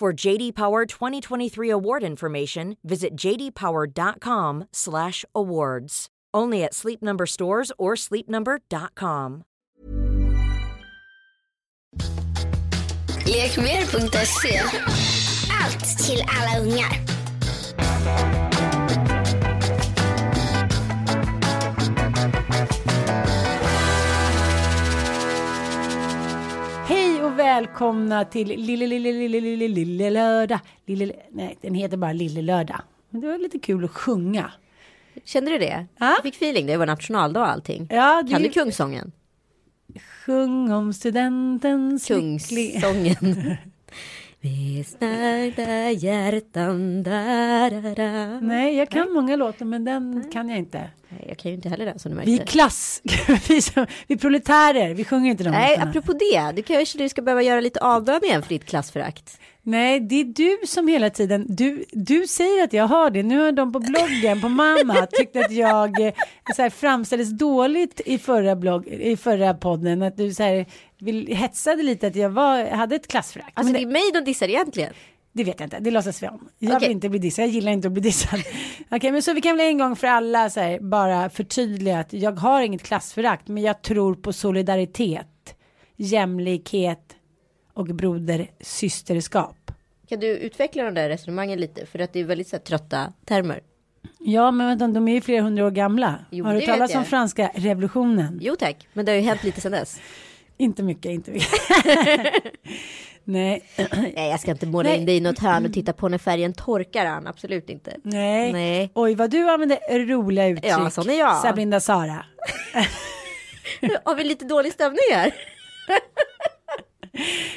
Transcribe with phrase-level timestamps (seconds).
[0.00, 6.08] For JD Power 2023 award information, visit jdpower.com/awards.
[6.34, 9.44] Only at Sleep Number stores or sleepnumber.com.
[13.24, 14.58] Lekmer.se
[15.50, 17.00] Allt till alla ungar.
[27.54, 30.60] Välkomna till Lille Lille Lille Lille Lille Lördag.
[30.86, 32.80] Lille, nej, den heter bara Lille Lördag.
[33.10, 34.52] Men det var lite kul att sjunga.
[35.24, 35.86] Kände du det?
[35.98, 36.06] Ja.
[36.06, 37.88] Jag fick feeling, det var nationaldag och allting.
[37.90, 39.12] Ja, det Kan du kungsången?
[40.26, 42.80] Sjung om studentens lyckliga...
[44.44, 44.74] Kungssången.
[44.76, 48.40] Vi snärda hjärtan där.
[48.40, 50.90] Nej, jag kan många låtar men den kan jag inte.
[51.08, 52.52] Nej, jag kan ju inte heller det som du Vi är märkte.
[52.52, 53.02] klass,
[53.48, 55.90] vi, som, vi är proletärer, vi sjunger inte de Nej, låtarna.
[55.90, 59.38] apropå det, du kanske du ska behöva göra lite avbön igen för ditt klassförakt.
[59.62, 63.22] Nej, det är du som hela tiden, du, du säger att jag har det.
[63.22, 66.12] Nu har de på bloggen, på mamma, tyckt att jag eh,
[66.56, 70.02] så här, framställdes dåligt i förra, blogg, i förra podden.
[70.02, 70.66] Att du så här,
[71.04, 73.50] vill, hetsade lite att jag var, hade ett klassförakt.
[73.54, 74.92] Alltså det är mig de dissar egentligen.
[75.32, 76.48] Det vet jag inte, det låtsas vi om.
[76.58, 76.88] Jag Okej.
[76.88, 78.40] vill inte bli dissad, jag gillar inte att bli dissad.
[78.90, 82.12] Okej, men så vi kan väl en gång för alla så här, bara förtydliga att
[82.12, 85.56] jag har inget klassförakt, men jag tror på solidaritet,
[85.96, 87.16] jämlikhet
[87.72, 89.70] och broder-systerskap.
[90.08, 91.86] Kan du utveckla de där resonemangen lite?
[91.86, 93.60] För att det är väldigt så här, trötta termer.
[94.18, 96.24] Ja, men vänta, de är ju flera hundra år gamla.
[96.30, 98.38] Jo, har du talat om franska revolutionen?
[98.42, 100.00] Jo tack, men det har ju hänt lite sedan dess.
[100.56, 101.50] Inte mycket, inte mycket.
[103.24, 103.62] nej,
[104.14, 104.98] Nej, jag ska inte måla Nej.
[104.98, 107.96] in dig i något hörn och titta på när färgen torkar Ann, absolut inte.
[108.02, 108.52] nej.
[108.52, 108.90] Nej.
[108.94, 110.72] Oj, vad du använder roliga uttryck.
[110.72, 111.36] Ja, sån är jag.
[111.42, 112.26] Sablinda Sara.
[114.04, 115.34] Har vi lite dålig stämning här?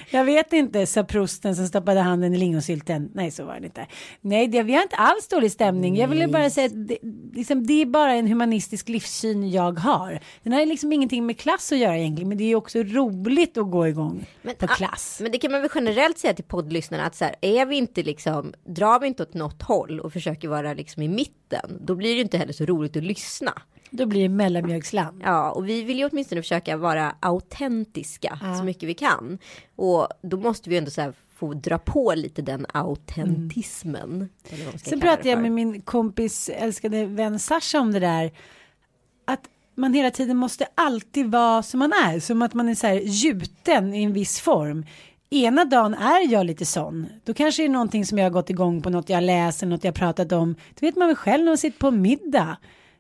[0.10, 3.12] Jag vet inte, sa prosten som stoppade handen i lingonsylten.
[3.14, 3.88] Nej, så var det inte.
[4.22, 5.98] Nej, det, vi har inte alls dålig stämning.
[5.98, 6.98] Jag ville bara säga att det,
[7.34, 10.20] liksom, det är bara en humanistisk livssyn jag har.
[10.44, 13.72] Den har liksom ingenting med klass att göra egentligen, men det är också roligt att
[13.72, 15.20] gå igång på ah, klass.
[15.24, 18.04] Men det kan man väl generellt säga till poddlyssnarna att så här, är vi inte
[18.04, 22.16] liksom, drar vi inte åt något håll och försöker vara liksom i mitten, då blir
[22.16, 23.54] det inte heller så roligt att lyssna.
[23.90, 25.22] Då blir det mellanmjölksland.
[25.26, 29.38] Ja, och vi vill ju åtminstone försöka vara autentiska så mycket vi kan.
[29.76, 34.30] Och då måste vi ändå så här få dra på lite den autentismen.
[34.46, 38.32] Ska Sen pratade jag med min kompis älskade vän Sasha om det där.
[39.26, 42.20] Att man hela tiden måste alltid vara som man är.
[42.20, 44.86] Som att man är så här gjuten i en viss form.
[45.30, 47.08] Ena dagen är jag lite sån.
[47.24, 48.90] Då kanske det är någonting som jag har gått igång på.
[48.90, 50.56] Något jag läser, något jag pratat om.
[50.80, 52.58] Det vet man väl själv när man sitter på middag.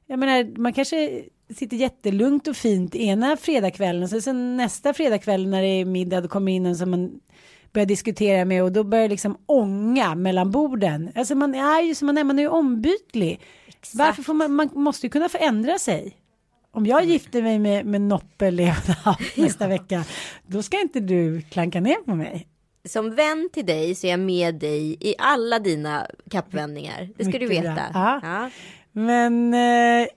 [0.08, 1.24] Jag menar, man kanske
[1.56, 4.04] sitter jättelugnt och fint ena fredagskvällen.
[4.04, 6.22] Och så sen nästa fredagkväll när det är middag.
[6.22, 7.20] Då kommer in en som man
[7.74, 11.12] börjar diskutera med och då börjar liksom ånga mellan borden.
[11.16, 13.42] Alltså man är ju som man är, man är ju ombytlig.
[13.94, 16.18] Varför får man, man måste ju kunna få ändra sig.
[16.72, 20.04] Om jag gifter mig med, med Noppe Leonard nästa vecka,
[20.48, 22.48] då ska inte du klanka ner på mig.
[22.86, 27.10] Som vän till dig så är jag med dig i alla dina kappvändningar.
[27.18, 27.72] Det ska du Mycket bra.
[27.74, 28.20] veta.
[28.24, 28.50] Ja.
[28.98, 30.08] Men eh,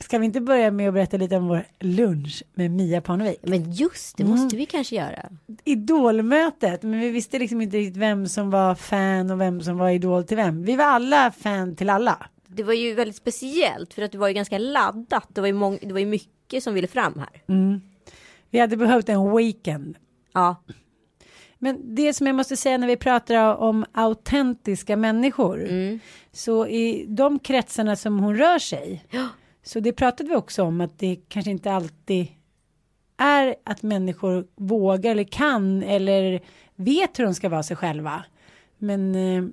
[0.00, 3.38] ska vi inte börja med att berätta lite om vår lunch med Mia Parnevik?
[3.42, 4.36] Men just det Mm.
[4.38, 5.30] måste vi kanske göra.
[5.64, 9.90] Idolmötet, men vi visste liksom inte riktigt vem som var fan och vem som var
[9.90, 10.62] idol till vem.
[10.62, 12.26] Vi var alla fan till alla.
[12.46, 15.28] Det var ju väldigt speciellt för att det var ju ganska laddat.
[15.34, 17.42] Det var ju, mång- det var ju mycket som ville fram här.
[18.50, 19.96] Vi hade behövt en weekend.
[20.32, 20.56] Ja,
[21.58, 25.68] Men det som jag måste säga när vi pratar om autentiska människor.
[26.34, 29.04] Så i de kretsarna som hon rör sig.
[29.62, 32.26] Så det pratade vi också om att det kanske inte alltid
[33.16, 36.40] är att människor vågar eller kan eller
[36.74, 38.24] vet hur de ska vara sig själva.
[38.78, 39.44] Men eh,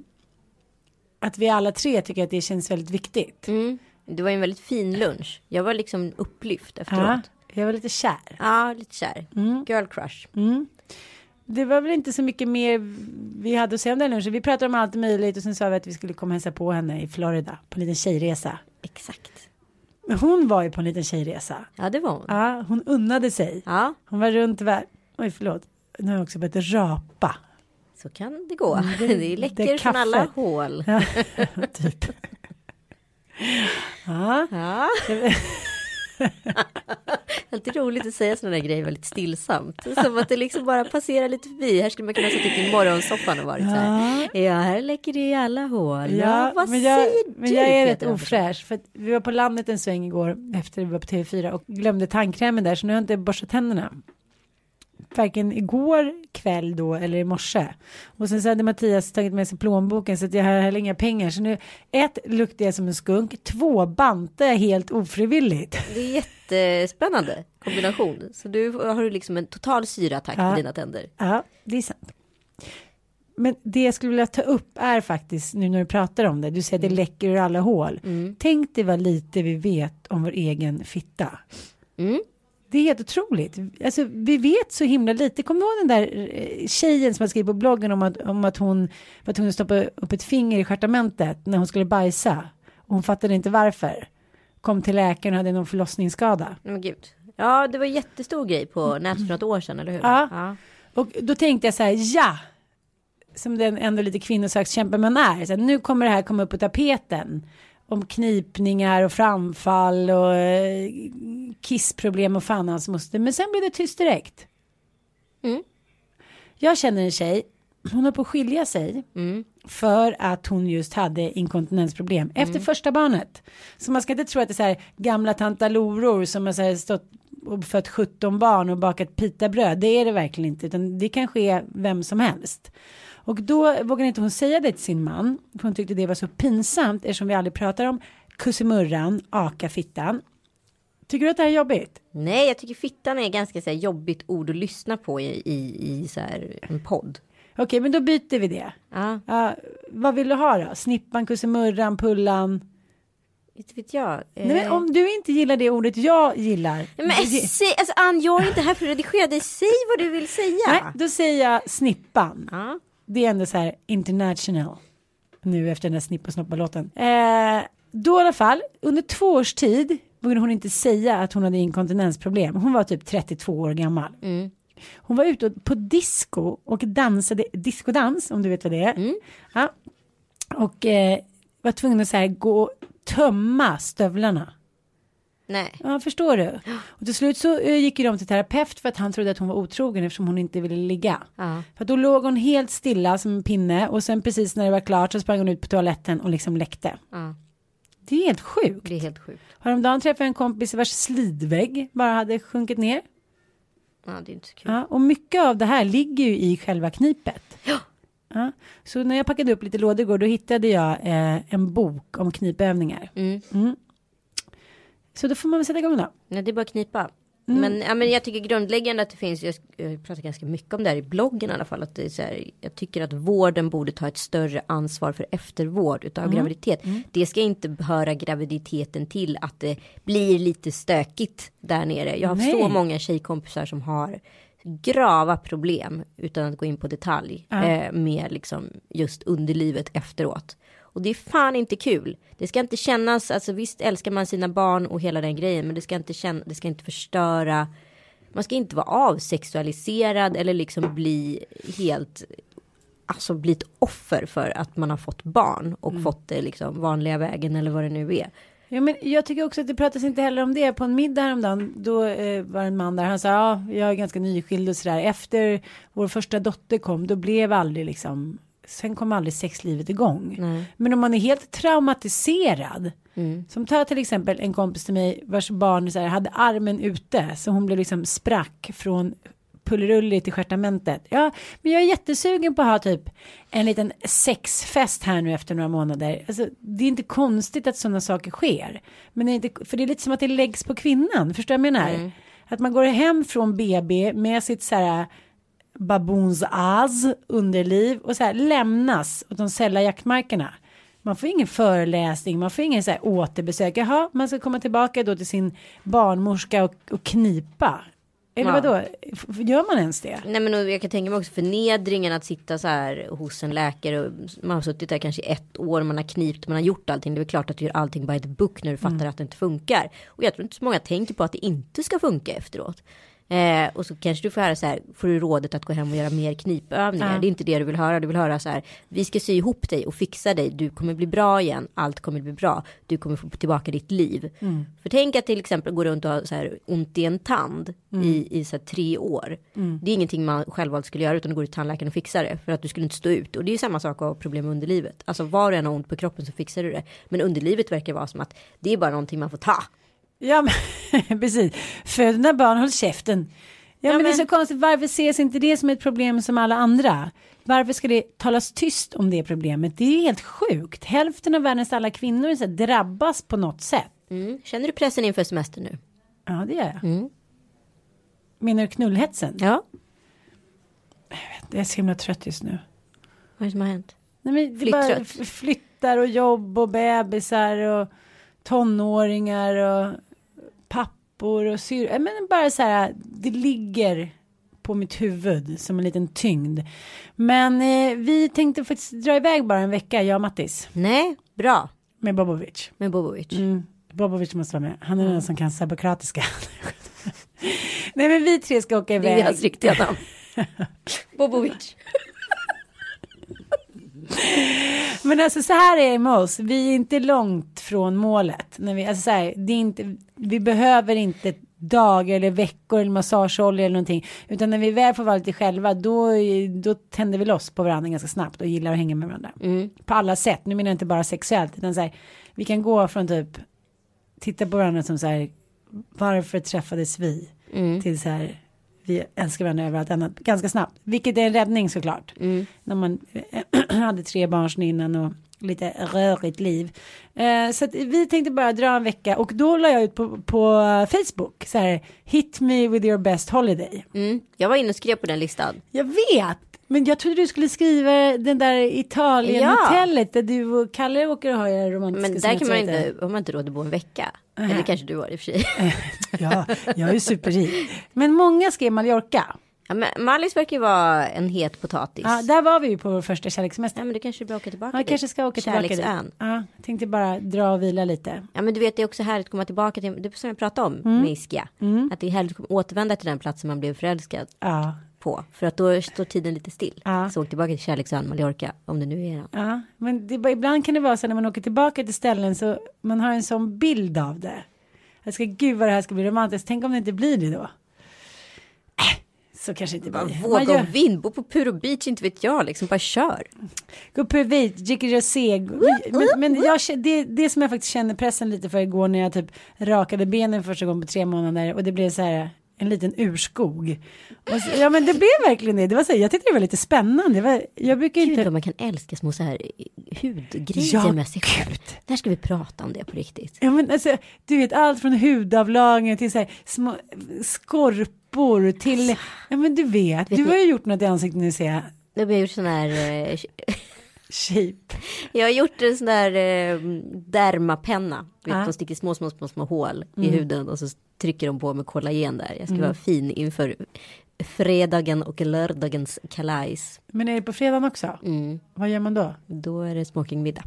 [1.19, 3.47] att vi alla tre tycker att det känns väldigt viktigt.
[3.47, 3.79] Mm.
[4.05, 5.41] Det var en väldigt fin lunch.
[5.47, 7.31] Jag var liksom upplyft Ja, efteråt.
[7.53, 8.35] jag var lite kär.
[8.39, 9.25] Ja, lite kär.
[9.67, 10.27] Girl crush.
[11.45, 12.79] Det var väl inte så mycket mer
[13.41, 14.33] vi hade att säga om den lunchen.
[14.33, 16.51] Vi pratade om allt möjligt och sen sa vi att vi skulle komma och hälsa
[16.51, 18.59] på henne i Florida på en liten tjejresa.
[18.81, 19.31] Exakt.
[20.07, 21.55] Men hon var ju på en liten tjejresa.
[21.75, 22.25] Ja, det var hon.
[22.27, 23.61] Ja, hon unnade sig.
[23.65, 24.89] Ja, Hon var runt världen.
[25.17, 25.61] Oj, förlåt.
[25.99, 27.35] Nu har jag också börjat rapa.
[28.01, 28.75] så kan det gå.
[28.99, 29.99] det- Det, det är läcker från kaffe.
[29.99, 30.83] alla hål.
[30.87, 31.01] Ja,
[31.73, 32.05] typ.
[34.05, 34.89] Ja, Ja.
[37.53, 39.87] Alltid roligt att säga sådana grejer väldigt stillsamt.
[40.03, 41.81] Som att det liksom bara passerar lite förbi.
[41.81, 44.29] Här skulle man kunna ha suttit i morgonsoffan och varit så här.
[44.33, 46.11] Ja, här läcker det i alla hål.
[46.11, 47.55] Ja, vad men jag, säger men du?
[47.55, 48.65] jag är rätt ofräsch.
[48.65, 52.07] För vi var på landet en sväng igår efter vi var på TV4 och glömde
[52.07, 53.91] tandkrämen där så nu har jag inte borstat tänderna.
[55.15, 57.67] Varken igår kväll då eller i morse.
[58.17, 60.95] Och sen så hade Mattias tagit med sig plånboken så att jag har heller inga
[60.95, 61.29] pengar.
[61.29, 61.57] Så nu,
[61.91, 63.43] ett, luktar jag som en skunk.
[63.43, 65.77] Två, bantar jag helt ofrivilligt.
[65.93, 68.29] Det är jättespännande kombination.
[68.33, 70.49] Så du har du liksom en total syraattack Ja.
[70.49, 71.05] på dina tänder.
[71.17, 72.11] Ja, det är sant.
[73.37, 76.49] Men det jag skulle vilja ta upp är faktiskt nu när du pratar om det.
[76.49, 77.99] Du säger att det läcker ur alla hål.
[78.39, 81.39] Tänk dig vad lite vi vet om vår egen fitta.
[81.97, 82.21] Mm.
[82.71, 83.57] Det är helt otroligt.
[83.85, 85.43] Alltså, vi vet så himla lite.
[85.43, 86.29] Kommer du ihåg den där
[86.61, 88.89] eh, tjejen som har skrivit på bloggen om att, om att hon
[89.25, 92.49] var tvungen att stoppa upp ett finger i stjärtamentet när hon skulle bajsa.
[92.75, 94.07] Och hon fattade inte varför.
[94.61, 96.55] Kom till läkaren och hade någon förlossningsskada.
[96.63, 97.07] Men gud.
[97.35, 99.99] Ja, det var en jättestor grej på nätet för något år sedan, eller hur?
[100.03, 100.27] Ja.
[100.31, 100.55] ja.
[100.93, 102.37] Och då tänkte jag så här, ja,
[103.35, 106.49] som den ändå lite kvinnosakskämpe man är, så här, nu kommer det här komma upp
[106.49, 107.45] på tapeten.
[107.91, 110.91] Om knipningar och framfall och eh,
[111.61, 113.19] kissproblem och fan hans moster.
[113.19, 114.47] Men sen blev det tyst direkt.
[115.43, 115.63] Mm.
[116.57, 117.43] Jag känner en tjej,
[117.91, 119.03] hon har på att skilja sig.
[119.15, 119.43] Mm.
[119.65, 123.43] För att hon just hade inkontinensproblem efter första barnet.
[123.77, 126.61] Så man ska inte tro att det är så här gamla tantaloror som har så
[126.61, 127.11] här stått
[127.45, 129.79] och fött 17 barn och bakat pitabröd.
[129.79, 130.65] Det är det verkligen inte.
[130.65, 132.71] Utan det kan ske vem som helst.
[133.23, 135.37] Och då vågade inte hon säga det till sin man.
[135.55, 138.01] För hon tyckte det var så pinsamt eftersom vi aldrig pratar om
[138.37, 140.21] kussimurran, akafittan.
[141.07, 142.01] Tycker du att det här är jobbigt?
[142.11, 145.89] Nej, jag tycker fittan är ganska så här, jobbigt ord att lyssna på i, i,
[146.03, 147.19] i så här, en podd.
[147.57, 148.73] Okej, men då byter vi det.
[148.93, 149.55] Ja, Ja,
[149.91, 150.75] vad vill du ha då?
[150.75, 152.61] Snippan, kussimurran, pullan?
[153.61, 154.23] inte vet jag.
[154.35, 156.87] Nej, men om du inte gillar det ordet jag gillar.
[156.97, 157.11] Men
[157.47, 159.39] säg, alltså Ann, jag är inte här för att redigera dig.
[159.39, 160.57] Säg vad du vill säga.
[160.67, 162.49] Nej, då säger jag snippan.
[162.51, 162.79] Ja.
[163.13, 164.77] Det är ändå så här international.
[165.41, 166.91] Nu efter den där snipp och snoppa-låten.
[166.95, 167.61] Eh,
[167.91, 171.57] då i alla fall, under två års tid vågade hon inte säga att hon hade
[171.57, 172.55] inkontinensproblem.
[172.55, 174.11] Hon var typ 32 år gammal.
[174.95, 178.93] Hon var ute på disco och dansade, discodans om du vet vad det är.
[179.53, 179.71] Ja.
[180.55, 181.19] Och eh,
[181.61, 182.71] var tvungen att så här gå och
[183.03, 184.53] tömma stövlarna.
[185.51, 185.71] Nej.
[185.79, 186.59] Ja, förstår du?
[186.85, 189.37] Och till slut så eh, gick ju de till terapeut för att han trodde att
[189.37, 191.23] hon var otrogen eftersom hon inte ville ligga.
[191.35, 191.63] Ja.
[191.77, 194.79] För då låg hon helt stilla som en pinne och sen precis när det var
[194.79, 196.97] klart så sprang hon ut på toaletten och liksom läckte.
[197.11, 197.35] Ja.
[197.99, 198.87] Det är helt sjukt.
[198.87, 199.43] Det är helt sjukt.
[199.59, 203.01] Häromdagen träffade jag en kompis vars slidvägg bara hade sjunkit ner.
[204.05, 204.71] Ja, det är inte så kul.
[204.71, 207.57] Ja, och mycket av det här ligger ju i själva knipet.
[207.63, 207.77] Ja.
[208.33, 208.51] Ja,
[208.83, 213.11] så när jag packade upp lite lådor då hittade jag eh, en bok om knipövningar.
[213.15, 213.75] Mm.
[215.13, 216.13] Så då får man väl sätta igång då.
[216.27, 217.09] Nej, det är bara knipa.
[217.47, 217.61] Mm.
[217.61, 219.55] Men, ja, men jag tycker grundläggande att det finns, jag,
[220.03, 222.21] pratar ganska mycket om det här i bloggen i alla fall, att det är så
[222.21, 226.35] här, jag tycker att vården borde ta ett större ansvar för eftervård utav Mm.
[226.35, 226.81] graviditet.
[227.11, 232.17] Det ska inte höra graviditeten till att det blir lite stökigt där nere.
[232.19, 232.51] Jag har Nej.
[232.51, 234.19] så många tjejkompisar som har
[234.63, 240.57] grava problem utan att gå in på detalj eh, med liksom just underlivet efteråt.
[240.93, 242.17] Och det är fan inte kul.
[242.37, 245.75] Det ska inte kännas, alltså visst älskar man sina barn och hela den grejen, men
[245.75, 247.67] det ska inte känna, det ska inte förstöra.
[248.33, 251.45] Man ska inte vara avsexualiserad eller liksom bli
[251.77, 252.23] helt,
[253.05, 257.17] alltså bli ett offer för att man har fått barn och fått det liksom vanliga
[257.17, 258.31] vägen eller vad det nu är.
[258.73, 260.73] Ja, men jag tycker också att det pratas inte heller om det.
[260.73, 263.93] På en middag häromdagen, då eh, var en man där, han sa, ja, jag är
[263.93, 264.99] ganska nyskild och sådär.
[264.99, 265.61] Efter
[265.93, 268.37] vår första dotter kom, då blev aldrig liksom,
[268.71, 270.35] sen kom aldrig sexlivet igång.
[270.39, 270.63] Nej.
[270.77, 272.91] Men om man är helt traumatiserad,
[273.49, 277.35] som tar till exempel en kompis till mig vars barn så här, hade armen ute,
[277.35, 279.13] så hon blev liksom sprack från
[279.63, 281.05] pullerulli till stjärtamentet.
[281.09, 283.09] Ja, men jag är jättesugen på att ha typ
[283.51, 286.25] en liten sexfest här nu efter några månader.
[286.27, 288.81] Alltså, det är inte konstigt att sådana saker sker.
[289.13, 291.57] Men det är inte, för det är lite som att det läggs på kvinnan, förstår
[291.57, 292.11] du vad jag menar?
[292.47, 295.05] Att man går hem från BB med sitt så här
[295.81, 300.53] baboons az, underliv och så här lämnas åt de sälla jaktmarkerna.
[301.01, 303.77] Man får ingen föreläsning, man får ingen så här återbesök.
[303.77, 307.81] Jaha, man ska komma tillbaka då till sin barnmorska och, och knipa.
[308.35, 308.53] Eller Ja.
[308.61, 308.81] vadå,
[309.43, 310.19] gör man ens det?
[310.25, 313.99] Nej men jag kan tänka mig också förnedringen att sitta så här hos en läkare
[313.99, 314.11] och
[314.43, 317.13] man har suttit där kanske ett år, man har knipt, man har gjort allting.
[317.13, 319.17] Det är väl klart att du gör allting by the book när du fattar att
[319.17, 319.89] det inte funkar.
[320.07, 322.83] Och jag tror inte så många tänker på att det inte ska funka efteråt.
[323.31, 325.91] Eh, och så kanske du får höra så här, får du rådet att gå hem
[325.91, 327.07] och göra mer knipövningar.
[327.21, 329.33] Det är inte det du vill höra, du vill höra så här, vi ska sy
[329.33, 332.97] ihop dig och fixa dig, du kommer bli bra igen, allt kommer bli bra, du
[332.97, 334.29] kommer få tillbaka ditt liv.
[334.81, 337.73] För tänk att till exempel gå runt och ha så här ont i en tand
[338.03, 339.37] i, i så här tre år.
[339.83, 342.37] Det är ingenting man självvalt skulle göra utan du går till tandläkaren och fixar det
[342.45, 343.35] för att du skulle inte stå ut.
[343.35, 345.03] Och det är samma sak att ha problem med underlivet.
[345.05, 346.83] Alltså var du än har ont på kroppen så fixar du det.
[347.09, 349.63] Men underlivet verkar vara som att det är bara någonting man får ta.
[350.21, 350.41] Ja,
[351.07, 351.53] men precis.
[351.85, 353.31] Föd dina barn, håll käften.
[353.79, 356.55] Ja, men, det är så konstigt, varför ses inte det som ett problem som alla
[356.55, 357.11] andra?
[357.43, 359.77] Varför ska det talas tyst om det problemet?
[359.77, 360.83] Det är helt sjukt.
[360.85, 363.91] Hälften av världens alla kvinnor så drabbas på något sätt.
[364.09, 364.39] Mm.
[364.43, 365.77] Känner du pressen inför semester nu?
[366.25, 367.09] Ja, det gör jag.
[368.39, 369.35] Menar du knullhetsen?
[369.39, 369.63] Ja.
[371.51, 372.57] Jag är så himla trött just nu.
[373.37, 373.95] Vad är det som har hänt?
[374.21, 375.17] Nej, men det är bara Flytttrött.
[375.21, 377.87] f- flyttar och jobb och bebisar och
[378.43, 379.93] tonåringar och
[381.21, 381.87] pappor och syr.
[381.91, 384.09] Ja, Men bara så här, det ligger
[384.61, 386.59] på mitt huvud som en liten tyngd.
[387.15, 391.69] Men eh, vi tänkte faktiskt dra iväg bara en vecka, jag och Mattis, Nej, bra.
[391.99, 392.71] med Bobovic.
[392.77, 393.31] Med Bobovic.
[393.31, 393.63] Mm.
[393.93, 394.77] Bobovic måste vara med.
[394.81, 396.23] Han är den som kan serbokratiska.
[397.95, 399.19] Nej men vi tre ska åka Det iväg.
[399.19, 399.97] är hans riktiga namn.
[401.17, 401.75] Bobovic.
[405.03, 406.39] Men alltså så här är det med oss.
[406.39, 408.55] Vi är inte långt från målet.
[408.57, 412.91] När vi, alltså så här, det är inte, vi behöver inte dagar eller veckor eller
[412.91, 414.05] massageolja eller någonting.
[414.27, 416.09] Utan när vi väl får vara lite själva då,
[416.63, 419.31] då tänder vi loss på varandra ganska snabbt och gillar att hänga med varandra.
[419.85, 420.45] På alla sätt.
[420.45, 421.57] Nu menar jag inte bara sexuellt.
[421.57, 421.95] Utan så här,
[422.35, 423.37] vi kan gå från typ
[424.19, 425.29] titta på varandra som så här
[425.89, 427.29] varför träffades vi?
[427.81, 428.41] Till så här
[428.91, 430.79] vi älskar varandra över allt annat ganska snabbt.
[430.83, 432.13] Vilket är en räddning såklart.
[432.63, 436.71] När man eh, hade tre barn innan och lite rörigt liv.
[437.15, 440.61] Eh, så vi tänkte bara dra en vecka och då la jag ut på, på
[440.91, 443.85] Facebook så här hit me with your best holiday.
[443.93, 444.21] Mm.
[444.37, 445.61] Jag var inne och skrev på den listan.
[445.71, 446.37] Jag vet.
[446.67, 451.39] Men jag trodde du skulle skriva den där Italien-hotellet där du och Kalle åker och
[451.39, 453.69] har era romantiska Men där kan man inte, har man inte råd att bo en
[453.69, 454.11] vecka.
[454.43, 455.45] Eller kanske du har i och för sig.
[456.19, 456.45] Ja,
[456.75, 457.69] jag är ju superrik.
[457.93, 459.35] Men många skrev Mallorca.
[459.67, 462.03] Ja, men Mallis verkar ju vara en het potatis.
[462.07, 463.79] Ja, där var vi ju på vår första kärlekssemester.
[463.81, 465.85] Ja, men du kanske att åka tillbaka Ja, jag kanske ska åka tillbaka dit.
[466.17, 468.27] Ja, tänkte bara dra och vila lite.
[468.33, 470.37] Ja men du vet det är också härligt att komma tillbaka till, det som jag
[470.37, 471.01] pratade om Mm.
[471.01, 471.47] med Ischia.
[471.91, 475.23] Att det är härligt att återvända till den platsen man blev förälskad Ja, på.
[475.31, 476.81] För att då står tiden lite still.
[476.85, 477.09] Ja.
[477.09, 479.27] Så åk tillbaka till Kärleksön, Mallorca, om det nu är den.
[479.31, 479.61] ja.
[479.77, 482.59] men det, bara- ibland kan det vara så när man åker tillbaka till ställen så
[482.81, 484.43] man har en sån bild av det.
[485.03, 486.47] Jag ska, gud vad det här ska bli romantiskt.
[486.47, 487.41] Tänk om det inte blir det då.
[487.41, 488.99] Äh,
[489.39, 490.01] så kanske inte blir.
[490.01, 493.23] Man Våga gör- och vinn, bo på Puro Beach, inte vet jag, liksom bara kör.
[493.95, 495.39] Gå på vit, Jicke Rosé.
[495.91, 499.13] Men, men jag, det, det som jag faktiskt kände pressen lite för igår när jag
[499.13, 502.29] typ rakade benen första gången på tre månader och det blev så här
[502.61, 503.79] en liten urskog.
[504.29, 505.67] Så, ja men det blev verkligen det.
[505.67, 507.21] det var så, jag tyckte det var lite spännande.
[507.21, 508.23] Var, jag brukar Gud inte...
[508.23, 509.37] vad man kan älska små så här
[510.01, 511.55] hudgrejer Ja, med sig själv.
[511.87, 513.37] När ska vi prata om det på riktigt?
[513.41, 516.75] Ja men alltså, du vet allt från hudavlagringar till så här små
[517.23, 518.95] skorpor till,
[519.29, 521.61] ja men du vet, du ni- har ju gjort något i ansiktet nu ser jag.
[521.93, 523.19] Jag har gjort sån här, eh,
[524.11, 524.77] Shape.
[525.11, 526.59] jag har gjort en sån där eh,
[526.93, 528.05] dermapenna.
[528.25, 528.35] Ja.
[528.45, 531.65] De sticker små, små, små, små hål i huden och så trycker de på med
[531.65, 532.35] kollagen där.
[532.39, 533.55] Jag ska vara fin inför
[534.23, 536.79] fredagen och lördagens kalajs.
[536.87, 537.99] Men är det på fredagen också?
[538.03, 538.39] Mm.
[538.53, 539.15] Vad gör man då?
[539.27, 540.43] Då är det smokingmiddag.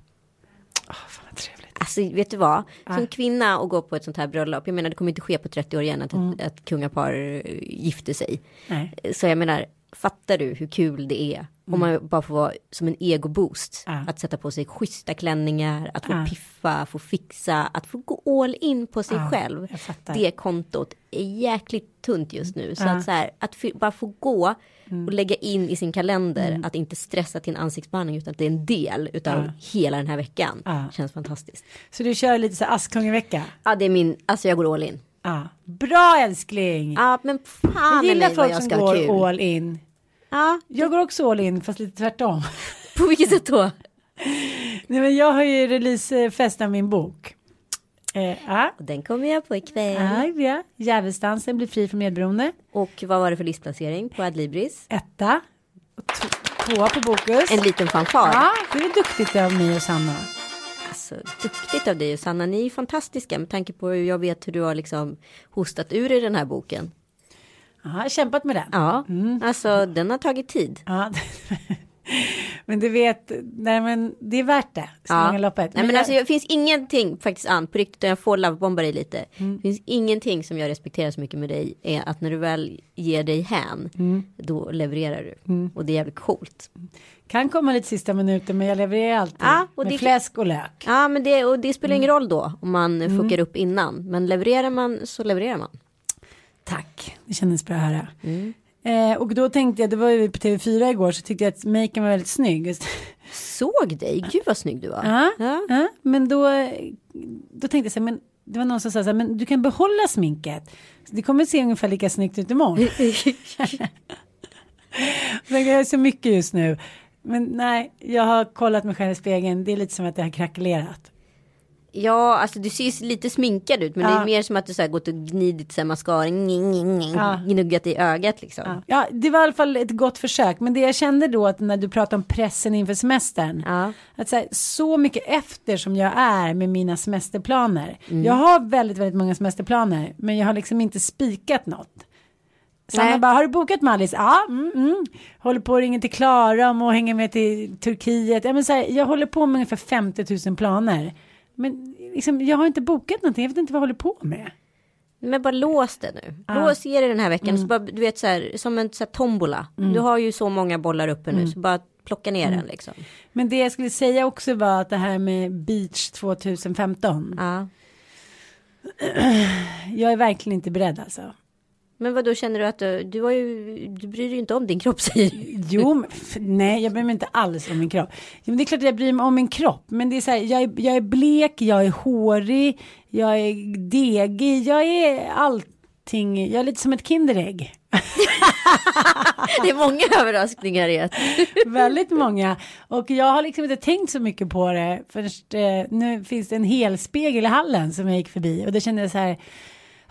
[0.88, 1.70] Åh, fan vad trevligt.
[1.72, 2.62] Alltså vet du vad?
[2.86, 4.66] Som kvinna och gå på ett sånt här bröllop.
[4.66, 7.40] Jag menar det kommer inte ske på 30 år igen att ett, ett kungapar eh,
[7.62, 8.42] gifter sig.
[8.68, 8.94] Nej.
[9.14, 11.46] Så jag menar, fattar du hur kul det är?
[11.70, 13.82] Om man bara får vara som en egoboost.
[13.86, 14.04] Ja.
[14.08, 16.26] Att sätta på sig schyssta klänningar, att få Ja.
[16.28, 19.68] piffa, få fixa, att få gå all in på sig Ja, själv.
[20.14, 22.74] Det kontot är jäkligt tunt just nu.
[22.74, 24.54] Så att så här, att bara få gå
[25.06, 28.44] och lägga in i sin kalender att inte stressa till en ansiktsbehandling utan att det
[28.44, 30.62] är en del utav hela den här veckan.
[30.92, 31.64] Känns fantastiskt.
[31.90, 33.42] Så du kör lite så här Askungevecka?
[33.64, 35.00] Ja, det är min, alltså jag går all in.
[35.24, 35.48] Ja.
[35.64, 36.92] Bra älskling!
[36.92, 39.06] Ja, men fan jag gillar folk jag som ha kul.
[39.06, 39.78] går all in.
[40.30, 42.42] Ja, Jag går också all in fast lite tvärtom.
[42.96, 43.70] på vilket sätt då?
[44.86, 47.34] Nej, men jag har ju releasefest av min bok.
[48.14, 48.74] Eh, ja.
[48.78, 50.02] Och den kommer jag på ikväll.
[50.36, 50.62] Ja, ja.
[50.76, 52.52] Djävulsdansen blir fri från medberoende.
[52.72, 54.86] Och vad var det för listplacering på Adlibris?
[54.88, 55.40] Etta.
[56.66, 57.50] Tvåa på Bokus.
[57.50, 58.30] En liten fanfar.
[58.32, 60.14] Ja, det är duktigt av mig och Sanna.
[61.20, 62.46] Alltså, duktigt av dig och Sanna.
[62.46, 65.16] Ni är fantastiska med tanke på hur jag vet hur du har liksom
[65.50, 66.90] hostat ur i den här boken.
[67.84, 68.68] Ja, jag har kämpat med den.
[68.72, 69.04] Ja,
[69.46, 70.80] alltså den har tagit tid.
[70.86, 71.12] Ja.
[72.66, 74.88] men du vet, nej men det är värt det.
[75.08, 75.74] Långa loppet.
[75.74, 78.92] Nej, men jag- alltså, det finns ingenting faktiskt Ann, på riktigt, jag får lovebomba dig
[78.92, 79.24] lite.
[79.36, 79.56] Mm.
[79.56, 82.80] Det finns ingenting som jag respekterar så mycket med dig, är att när du väl
[82.94, 84.22] ger dig hän, Mm.
[84.36, 85.70] då levererar du.
[85.74, 86.70] Och det är jävligt coolt.
[87.26, 89.36] Kan komma lite sista minuten men jag levererar alltid.
[89.40, 90.84] Ja, med det- fläsk och lök.
[90.86, 92.20] Ja, men det, och det spelar ingen Mm.
[92.20, 94.10] roll då om man fuckar upp innan.
[94.10, 95.70] Men levererar man så levererar man.
[96.64, 98.06] Tack, det kändes bra att höra.
[98.22, 98.54] Mm.
[98.84, 101.64] Eh, och då tänkte jag, det var ju på TV4 igår så tyckte jag att
[101.64, 102.76] maken var väldigt snygg.
[103.32, 105.04] Såg dig, gud vad snygg du var.
[105.04, 105.66] Ja, Ja.
[105.68, 106.48] ja, men då,
[107.50, 109.46] då tänkte jag så här, men det var någon som sa så här, men du
[109.46, 110.70] kan behålla sminket.
[111.10, 112.78] Det kommer se ungefär lika snyggt ut imorgon.
[115.48, 116.78] Jag är så mycket just nu.
[117.24, 119.64] Men nej, jag har kollat mig själv i spegeln.
[119.64, 121.10] Det är lite som att jag har krackelerat.
[121.96, 123.96] Ja, alltså du ser lite sminkad ut.
[123.96, 124.20] Men det Ja.
[124.20, 126.26] är mer som att du så här gått och gnidit så här mascara,
[127.14, 127.40] Ja.
[127.46, 128.64] gnuggat i ögat liksom.
[128.66, 128.82] Ja.
[128.86, 130.60] ja, det var i alla fall ett gott försök.
[130.60, 133.64] Men det jag kände då att när du pratade om pressen inför semestern.
[134.16, 137.98] Att så, här, så mycket efter som jag är med mina semesterplaner.
[138.08, 140.14] Jag har väldigt, väldigt många semesterplaner.
[140.16, 142.03] Men jag har liksom inte spikat något.
[142.94, 144.16] Sanna bara, har du bokat med Alice?
[144.16, 145.04] Ja, mm, mm.
[145.38, 148.44] Håller på att ringa till Klara om att hänga med till Turkiet.
[148.44, 151.14] Ja, men så här, jag håller på med ungefär 50 000 planer.
[151.54, 154.50] Men liksom, jag har inte bokat någonting, jag vet inte vad jag håller på med.
[155.18, 156.54] Men bara lås det nu.
[156.54, 157.48] Lås ge det den här veckan.
[157.48, 157.60] Mm.
[157.60, 159.66] Så bara, du vet så här, som en så här, tombola.
[159.76, 161.44] Du har ju så många bollar uppe Mm.
[161.44, 161.50] nu.
[161.50, 162.94] Så bara plocka ner den liksom.
[163.32, 167.34] Men det jag skulle säga också var att det här med Beach 2015.
[167.38, 167.68] Ja.
[169.94, 171.22] Jag är verkligen inte beredd alltså.
[171.96, 174.66] Men vad då känner du att du, du har ju, du bryr dig inte om
[174.66, 175.62] din kropp säger du.
[175.70, 176.08] Jo, men
[176.38, 178.08] nej, jag bryr mig inte alls om min kropp.
[178.44, 180.30] Jo, det är klart att jag bryr mig om min kropp, men det är så
[180.30, 182.80] här, jag är, jag är blek, jag är hårig,
[183.10, 187.72] jag är degig, jag är allting, jag är lite som ett Kinderägg.
[189.62, 191.14] Det är många överraskningar i ett.
[191.66, 192.56] Väldigt många.
[192.88, 195.02] Och jag har liksom inte tänkt så mycket på det.
[195.08, 198.64] Först, eh, nu finns det en helspegel i hallen som jag gick förbi.
[198.66, 199.38] Och då kände jag så här.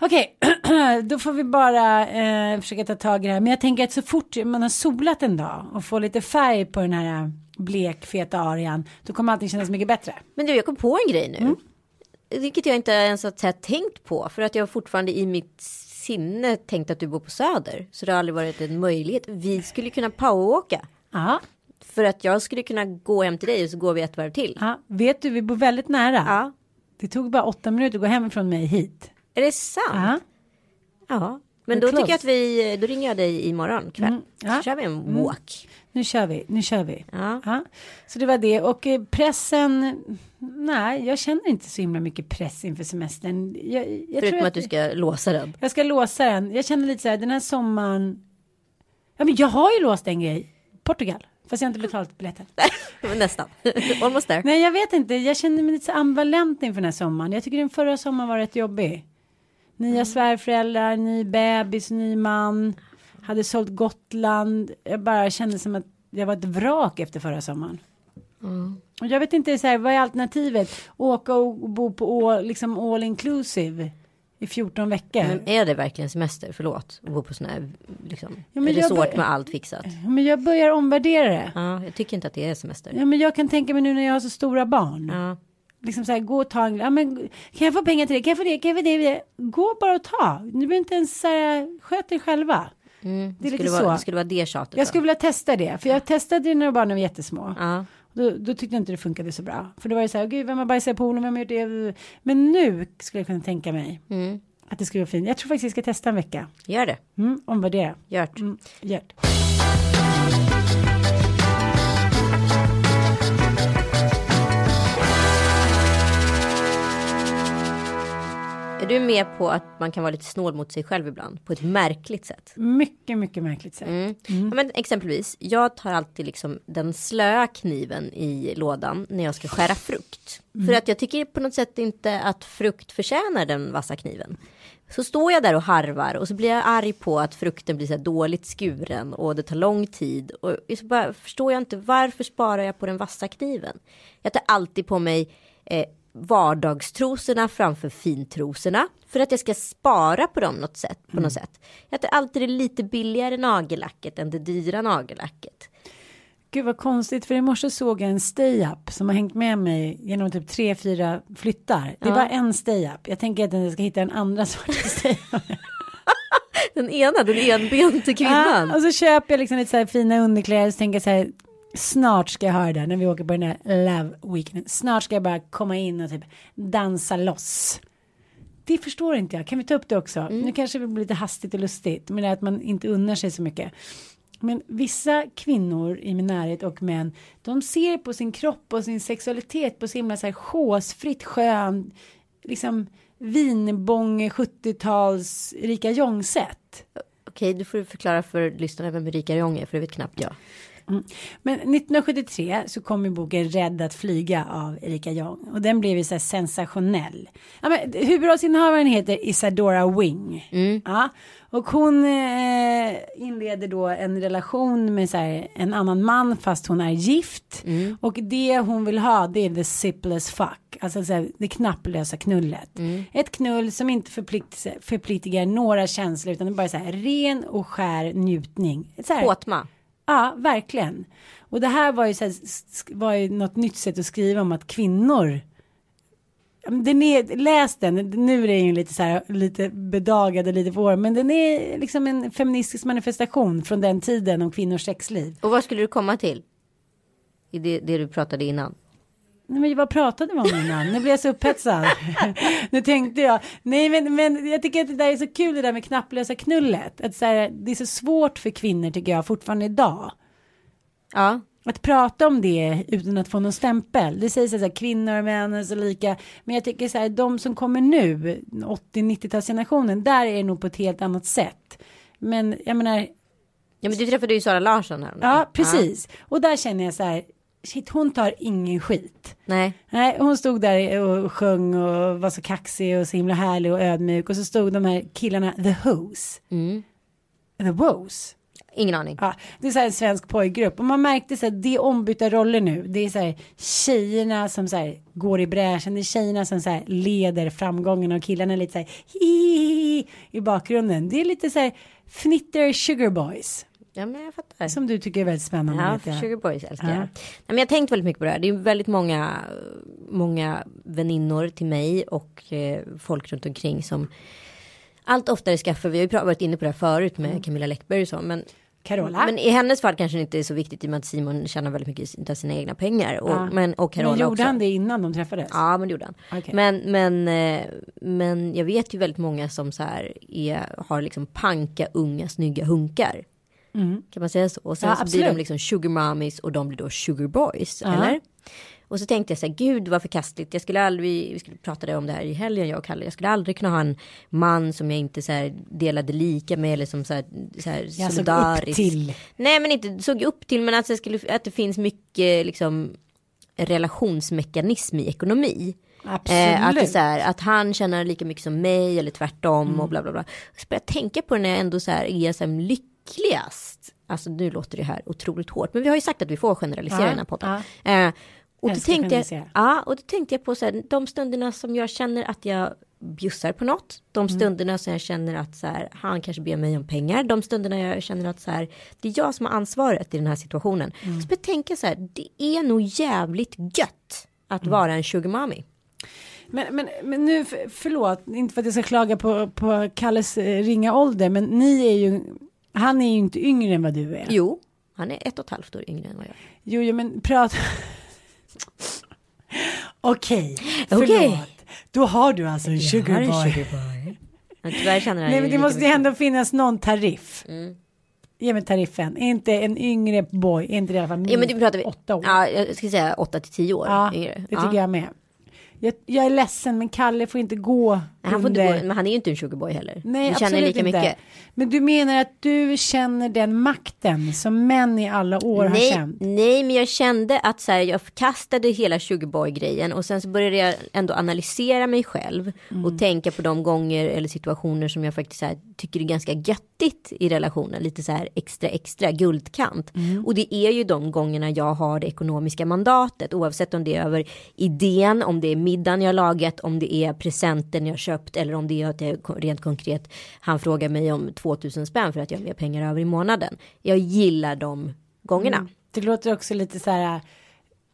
[0.00, 0.36] Okej,
[1.04, 3.40] då får vi bara eh, försöka ta tag i det här.
[3.40, 6.64] Men jag tänker att så fort man har solat en dag och får lite färg
[6.64, 8.84] på den här blekfeta arian.
[9.02, 10.14] Då kommer allting kännas mycket bättre.
[10.34, 11.38] Men du, jag kom på en grej nu.
[11.38, 11.56] Mm.
[12.30, 14.28] Vilket jag inte ens har här tänkt på.
[14.28, 17.88] För att jag fortfarande i mitt sinne tänkt att du bor på Söder.
[17.90, 19.24] Så det har aldrig varit en möjlighet.
[19.28, 20.86] Vi skulle kunna poweråka.
[21.12, 21.40] Ja,
[21.84, 24.30] För att jag skulle kunna gå hem till dig och så går vi ett varv
[24.30, 24.58] till.
[24.60, 24.80] ja.
[24.86, 26.24] vet du, vi bor väldigt nära.
[26.26, 26.52] Ja.
[27.00, 29.10] Det tog bara åtta minuter att gå hem från mig hit.
[29.34, 29.86] Är det sant?
[29.92, 30.20] Ja.
[31.08, 31.40] Ja.
[31.64, 34.08] Men då tycker jag att vi, då ringer jag dig imorgon kväll.
[34.08, 34.56] Mm, ja.
[34.56, 35.68] Så kör vi en walk.
[35.92, 37.04] Nu kör vi, nu kör vi.
[37.12, 37.64] Ja.
[38.06, 39.96] Så det var det och eh, pressen,
[40.38, 43.56] nej jag känner inte så himla mycket press inför semestern.
[43.62, 45.56] Jag, jag Förutom tror att du ska låsa den.
[45.60, 48.22] Jag ska låsa den, jag känner lite så här den här sommaren,
[49.16, 52.46] ja men jag har ju låst en grej, Portugal, fast jag har inte betalt biljetten.
[53.16, 53.48] Nästan.
[54.02, 54.42] Almost there.
[54.44, 57.32] Nej jag vet inte, jag känner mig lite så ambivalent inför den här sommaren.
[57.32, 59.04] Jag tycker den förra sommaren var rätt jobbig.
[59.76, 60.04] Nya Mm.
[60.04, 62.74] svärföräldrar, ny bebis, ny man,
[63.22, 64.70] hade sålt Gotland.
[64.84, 67.78] Jag bara kände som att jag var ett vrak efter förra sommaren.
[68.42, 68.76] Mm.
[69.00, 70.70] Och jag vet inte, så här, vad är alternativet?
[70.96, 73.90] Åka och bo på all, liksom all inclusive
[74.38, 75.22] i 14 veckor.
[75.24, 76.52] Men är det verkligen semester?
[76.52, 77.00] Förlåt.
[77.02, 77.68] Att bo på sån här
[78.08, 79.86] liksom, Ja, resort bör- med allt fixat.
[80.08, 81.52] Men jag börjar omvärdera det.
[81.54, 82.92] Ja, jag tycker inte att det är semester.
[82.96, 85.10] Ja, men jag kan tänka mig nu när jag har så stora barn.
[85.14, 85.36] Ja.
[85.84, 87.16] Liksom så här, gå och ta en, ja, men,
[87.52, 89.76] kan jag få pengar till det, kan jag få det, kan jag få det, gå
[89.80, 90.38] bara och ta.
[90.44, 92.70] Ni behöver inte ens så här, sköt er själva.
[93.02, 93.34] Mm.
[93.40, 93.90] Det är skulle vara, så.
[93.90, 94.76] Det skulle vara det tjatet.
[94.76, 94.88] Jag då.
[94.88, 97.54] skulle vilja testa det, för jag testade det när barnen var jättesmå.
[97.58, 97.84] Ja.
[98.12, 99.66] Då, då tyckte jag inte det funkade så bra.
[99.78, 101.48] För då var det så här, gud vem har bajsat i poolen, vem har gjort
[101.48, 101.94] det?
[102.22, 104.40] Men nu skulle jag kunna tänka mig Mm.
[104.68, 105.28] att det skulle vara fint.
[105.28, 106.46] Jag tror faktiskt jag ska testa en vecka.
[106.66, 106.96] Gör det.
[107.18, 107.94] Mm, omvärdera.
[108.08, 108.40] Gjort.
[108.40, 108.58] Mm.
[118.84, 121.44] Är du med på att man kan vara lite snål mot sig själv ibland?
[121.44, 122.52] På ett märkligt sätt.
[122.56, 123.88] Mycket, mycket märkligt sätt.
[123.88, 124.14] Mm.
[124.26, 129.48] Ja, men exempelvis, jag tar alltid liksom den slöa kniven i lådan när jag ska
[129.48, 130.42] skära frukt.
[130.66, 134.36] För att jag tycker på något sätt inte att frukt förtjänar den vassa kniven.
[134.90, 137.86] Så står jag där och harvar och så blir jag arg på att frukten blir
[137.86, 140.30] så här dåligt skuren och det tar lång tid.
[140.30, 143.78] Och så bara förstår jag inte varför sparar jag på den vassa kniven.
[144.22, 148.88] Jag tar alltid på mig eh, vardagstrosorna framför fintrosorna.
[149.08, 151.60] För att jag ska spara på dem något sätt, på något sätt.
[151.90, 155.68] Jag tar alltid det lite billigare nagellacket än det dyra nagellacket.
[156.50, 159.98] Gud vad konstigt för i morse såg jag en stay-up som har hängt med mig
[160.02, 161.96] genom typ tre, fyra flyttar.
[162.00, 162.14] Det Ja.
[162.14, 163.08] var en stay-up.
[163.08, 165.42] Jag tänker att jag ska hitta en andra sorts stay-up.
[166.74, 168.68] Den ena, den enbente kvinnan.
[168.68, 171.10] Ja, och så köper jag liksom lite så här fina underkläder så tänker jag så
[171.10, 171.28] här
[171.74, 174.64] snart ska jag ha det där när vi åker på den här love weekenden.
[174.66, 177.80] Snart ska jag bara komma in och typ dansa loss.
[178.64, 179.46] Det förstår inte jag.
[179.46, 180.28] Kan vi ta upp det också?
[180.28, 182.10] Nu kanske det blir lite hastigt och lustigt.
[182.10, 183.72] Men det är att man inte unnar sig så mycket.
[184.40, 187.12] Men vissa kvinnor i min närhet och män.
[187.42, 191.90] De ser på sin kropp och sin sexualitet på så himla så här chosefritt skön.
[192.42, 192.86] Liksom
[193.18, 196.84] vinbång 70-tals Erika Jong-sätt.
[197.28, 200.34] Okej, du får förklara för lyssnarna vem Erika Jong är, för det vet knappt jag.
[201.42, 205.96] Men 1973 så kom ju boken Rädd att flyga av Erika Jong och den blev
[205.96, 207.28] ju så här sensationell.
[207.62, 210.48] Ja, men, huvudrollsinnehavaren heter Isadora Wing.
[210.84, 211.08] Ja,
[211.50, 216.80] och hon eh, inleder då en relation med så här, en annan man fast hon
[216.80, 217.64] är gift.
[218.00, 220.76] Och det hon vill ha det är the sipless fuck.
[220.80, 222.70] Alltså så här, det knapplösa knullet.
[223.12, 227.44] Ett knull som inte förplikt, förpliktigar några känslor utan det är bara så här ren
[227.44, 228.94] och skär njutning.
[229.04, 229.66] Så här, Kåtma.
[230.06, 231.04] Ja, verkligen.
[231.40, 232.34] Och det här var ju, så här,
[232.94, 235.40] var ju något nytt sätt att skriva om att kvinnor
[236.68, 240.70] Den är, läs den, nu är den ju lite så här, lite bedagad och lite
[240.70, 245.36] vår, men den är liksom en feministisk manifestation från den tiden om kvinnors sexliv.
[245.40, 246.42] Och vad skulle du komma till?
[247.50, 248.74] I det, det du pratade innan.
[249.46, 250.86] Nej, men vad pratade vi om innan?
[250.86, 251.84] Nu blir jag så upphetsad.
[252.70, 255.62] nu tänkte jag, nej men, men jag tycker att det där är så kul det
[255.62, 257.00] där med knapplösa knullet.
[257.00, 260.12] Att så här, det är så svårt för kvinnor tycker jag fortfarande idag.
[261.14, 264.20] Ja, Att prata om det utan att få någon stämpel.
[264.20, 266.16] Det sägs så här, kvinnor och män är så lika.
[266.44, 270.66] Men jag tycker så här, de som kommer nu, 80-90-talsgenerationen, där är det nog på
[270.66, 271.82] ett helt annat sätt.
[272.18, 272.98] Men jag menar,
[273.80, 275.14] ja men du träffade ju Sara Larsson här.
[275.20, 276.08] ja precis.
[276.20, 277.22] Och där känner jag så här,
[277.64, 279.36] shit hon tar ingen skit.
[279.44, 283.72] Nej, Nej, hon stod där och sjöng och var så kaxig och så himla härlig
[283.72, 284.30] och ödmjuk.
[284.30, 286.40] Och så stod de här killarna, the Who's.
[287.58, 288.36] The Woes.
[288.76, 289.18] ingen aning.
[289.20, 291.82] Ja, det är så här en svensk pojkgrupp och man märkte så här, det är
[291.82, 292.82] ombytta roller nu.
[292.82, 296.60] Det är så här tjejerna som så här går i bräschen, det är tjejerna som
[296.60, 298.88] så här leder framgången och killarna är lite så här
[300.30, 301.08] i bakgrunden.
[301.08, 301.72] Det är lite så här
[302.06, 304.68] fnitter sugar boys Ja men jag fattar.
[304.68, 305.82] som du tycker är väldigt spännande.
[305.82, 306.20] Ja, vet jag.
[306.20, 306.94] Sugar Boys älskar Ja.
[306.94, 307.00] jag.
[307.00, 307.08] Nej,
[307.46, 308.38] men jag har tänkt väldigt mycket på det här.
[308.38, 309.30] Det är väldigt många,
[310.08, 314.08] många väninnor till mig och eh, folk runt omkring som
[315.04, 317.30] allt oftare skaffar, vi har ju varit inne på det här förut Mm.
[317.30, 318.44] med Camilla Läckberg och så, men
[318.82, 319.26] Carola.
[319.26, 321.46] Men i hennes fall kanske det inte är så viktigt i och med att Simon
[321.48, 323.20] tjänar väldigt mycket av sina egna pengar.
[323.20, 323.48] Och, Ja.
[323.52, 324.42] men, och Carola Men gjorde också.
[324.42, 325.48] han det innan de träffades?
[325.52, 326.14] Ja men det gjorde han.
[326.38, 326.54] Okej.
[326.54, 331.26] Men, men, eh, men jag vet ju väldigt många som så här är, har liksom
[331.26, 333.22] panka unga snygga hunkar.
[334.10, 334.60] Kan man säga så?
[334.64, 337.82] Och sen Ja, så blir de liksom sugar mommies och de blir då sugar boys.
[337.84, 337.94] Ja.
[337.94, 338.20] Eller?
[338.88, 340.52] Och så tänkte jag så här, gud vad förkastligt.
[340.54, 343.04] Jag skulle aldrig, vi skulle prata om det här i helgen jag och Kalle.
[343.04, 343.96] Jag skulle aldrig kunna ha en
[344.28, 347.24] man som jag inte så här delade lika med eller som så här,
[347.58, 349.14] så här Jag såg upp till.
[349.36, 352.90] Nej men inte såg upp till men att, jag skulle, att det finns mycket liksom
[353.56, 355.74] relationsmekanism i ekonomi.
[356.04, 359.80] Eh, att, det så här, att han tjänar lika mycket som mig eller tvärtom Mm.
[359.80, 360.24] och bla bla bla.
[360.56, 362.50] Så började jag tänka på det när jag ändå så här är så här
[363.08, 363.94] lyckligast.
[364.06, 366.54] Alltså nu låter det här otroligt hårt men vi har ju sagt att vi får
[366.54, 367.60] generalisera Ja, i den här podden.
[367.84, 368.14] Eh,
[368.60, 371.76] och, då tänkte jag, ja, och då tänkte jag på så här, de stunderna som
[371.76, 374.02] jag känner att jag bjussar på något.
[374.12, 374.28] De Mm.
[374.40, 377.24] stunderna som jag känner att så här, han kanske ber mig om pengar.
[377.24, 378.68] De stunderna jag känner att så här,
[379.00, 380.92] det är jag som har ansvaret i den här situationen.
[381.02, 381.20] Mm.
[381.20, 384.72] Så jag tänker så här, det är nog jävligt gött att Mm.
[384.72, 385.64] vara en sugar mommy.
[386.46, 390.38] Men, men, men nu, för- förlåt, inte för att jag ska klaga på, på Kalles
[390.38, 392.20] eh, ringa ålder, men ni är ju,
[392.74, 394.26] han är ju inte yngre än vad du är.
[394.30, 394.60] Jo,
[394.96, 396.36] han är ett och ett halvt år yngre än vad jag är.
[396.62, 397.56] Jo, jo men prata.
[400.00, 400.56] Okej,
[400.88, 401.02] förlåt.
[401.10, 401.38] Okej.
[401.90, 404.16] Då har du alltså en Jag har en.
[404.62, 407.44] Men tyvärr känner han Nej, men det måste ju ändå finnas någon tariff.
[407.48, 407.76] Mm.
[408.38, 409.16] Ge mig tariffen.
[409.16, 411.78] Är inte en yngre boy, är inte det i alla fall Ja men det pratar
[411.78, 411.84] vi.
[411.84, 412.24] åtta år?
[412.26, 414.44] Ja, jag ska säga åtta till tio år Ja, yngre.
[414.50, 415.08] det tycker jag med.
[415.80, 419.06] Jag, jag är ledsen, men Kalle får inte gå Han får inte gå, men han
[419.06, 420.02] är ju inte en sugarboy heller.
[420.04, 420.82] Nej, Vi känner lika inte.
[420.82, 421.16] mycket.
[421.54, 425.92] Men du menar att du känner den makten som män i alla år har Nej,
[425.92, 426.16] känt?
[426.20, 430.56] nej, men jag kände att så här, jag förkastade hela sugarboy-grejen och sen så började
[430.56, 432.84] jag ändå analysera mig själv Mm.
[432.84, 437.12] och tänka på de gånger eller situationer som jag faktiskt här, tycker är ganska göttigt
[437.20, 437.82] i relationen.
[437.82, 439.92] Lite så här extra, extra guldkant.
[439.96, 440.26] Mm.
[440.26, 444.04] Och det är ju de gångerna jag har det ekonomiska mandatet oavsett om det är
[444.04, 444.24] över
[444.56, 448.68] idén, om det är middagen jag lagat, om det är presenten jag köpt eller om
[448.68, 452.38] det är att jag rent konkret han frågar mig om 2000 spänn för att jag
[452.38, 453.56] har mer pengar över i månaden.
[453.82, 455.56] Jag gillar de gångerna.
[455.56, 455.68] Mm.
[455.90, 457.20] Det låter också lite så här.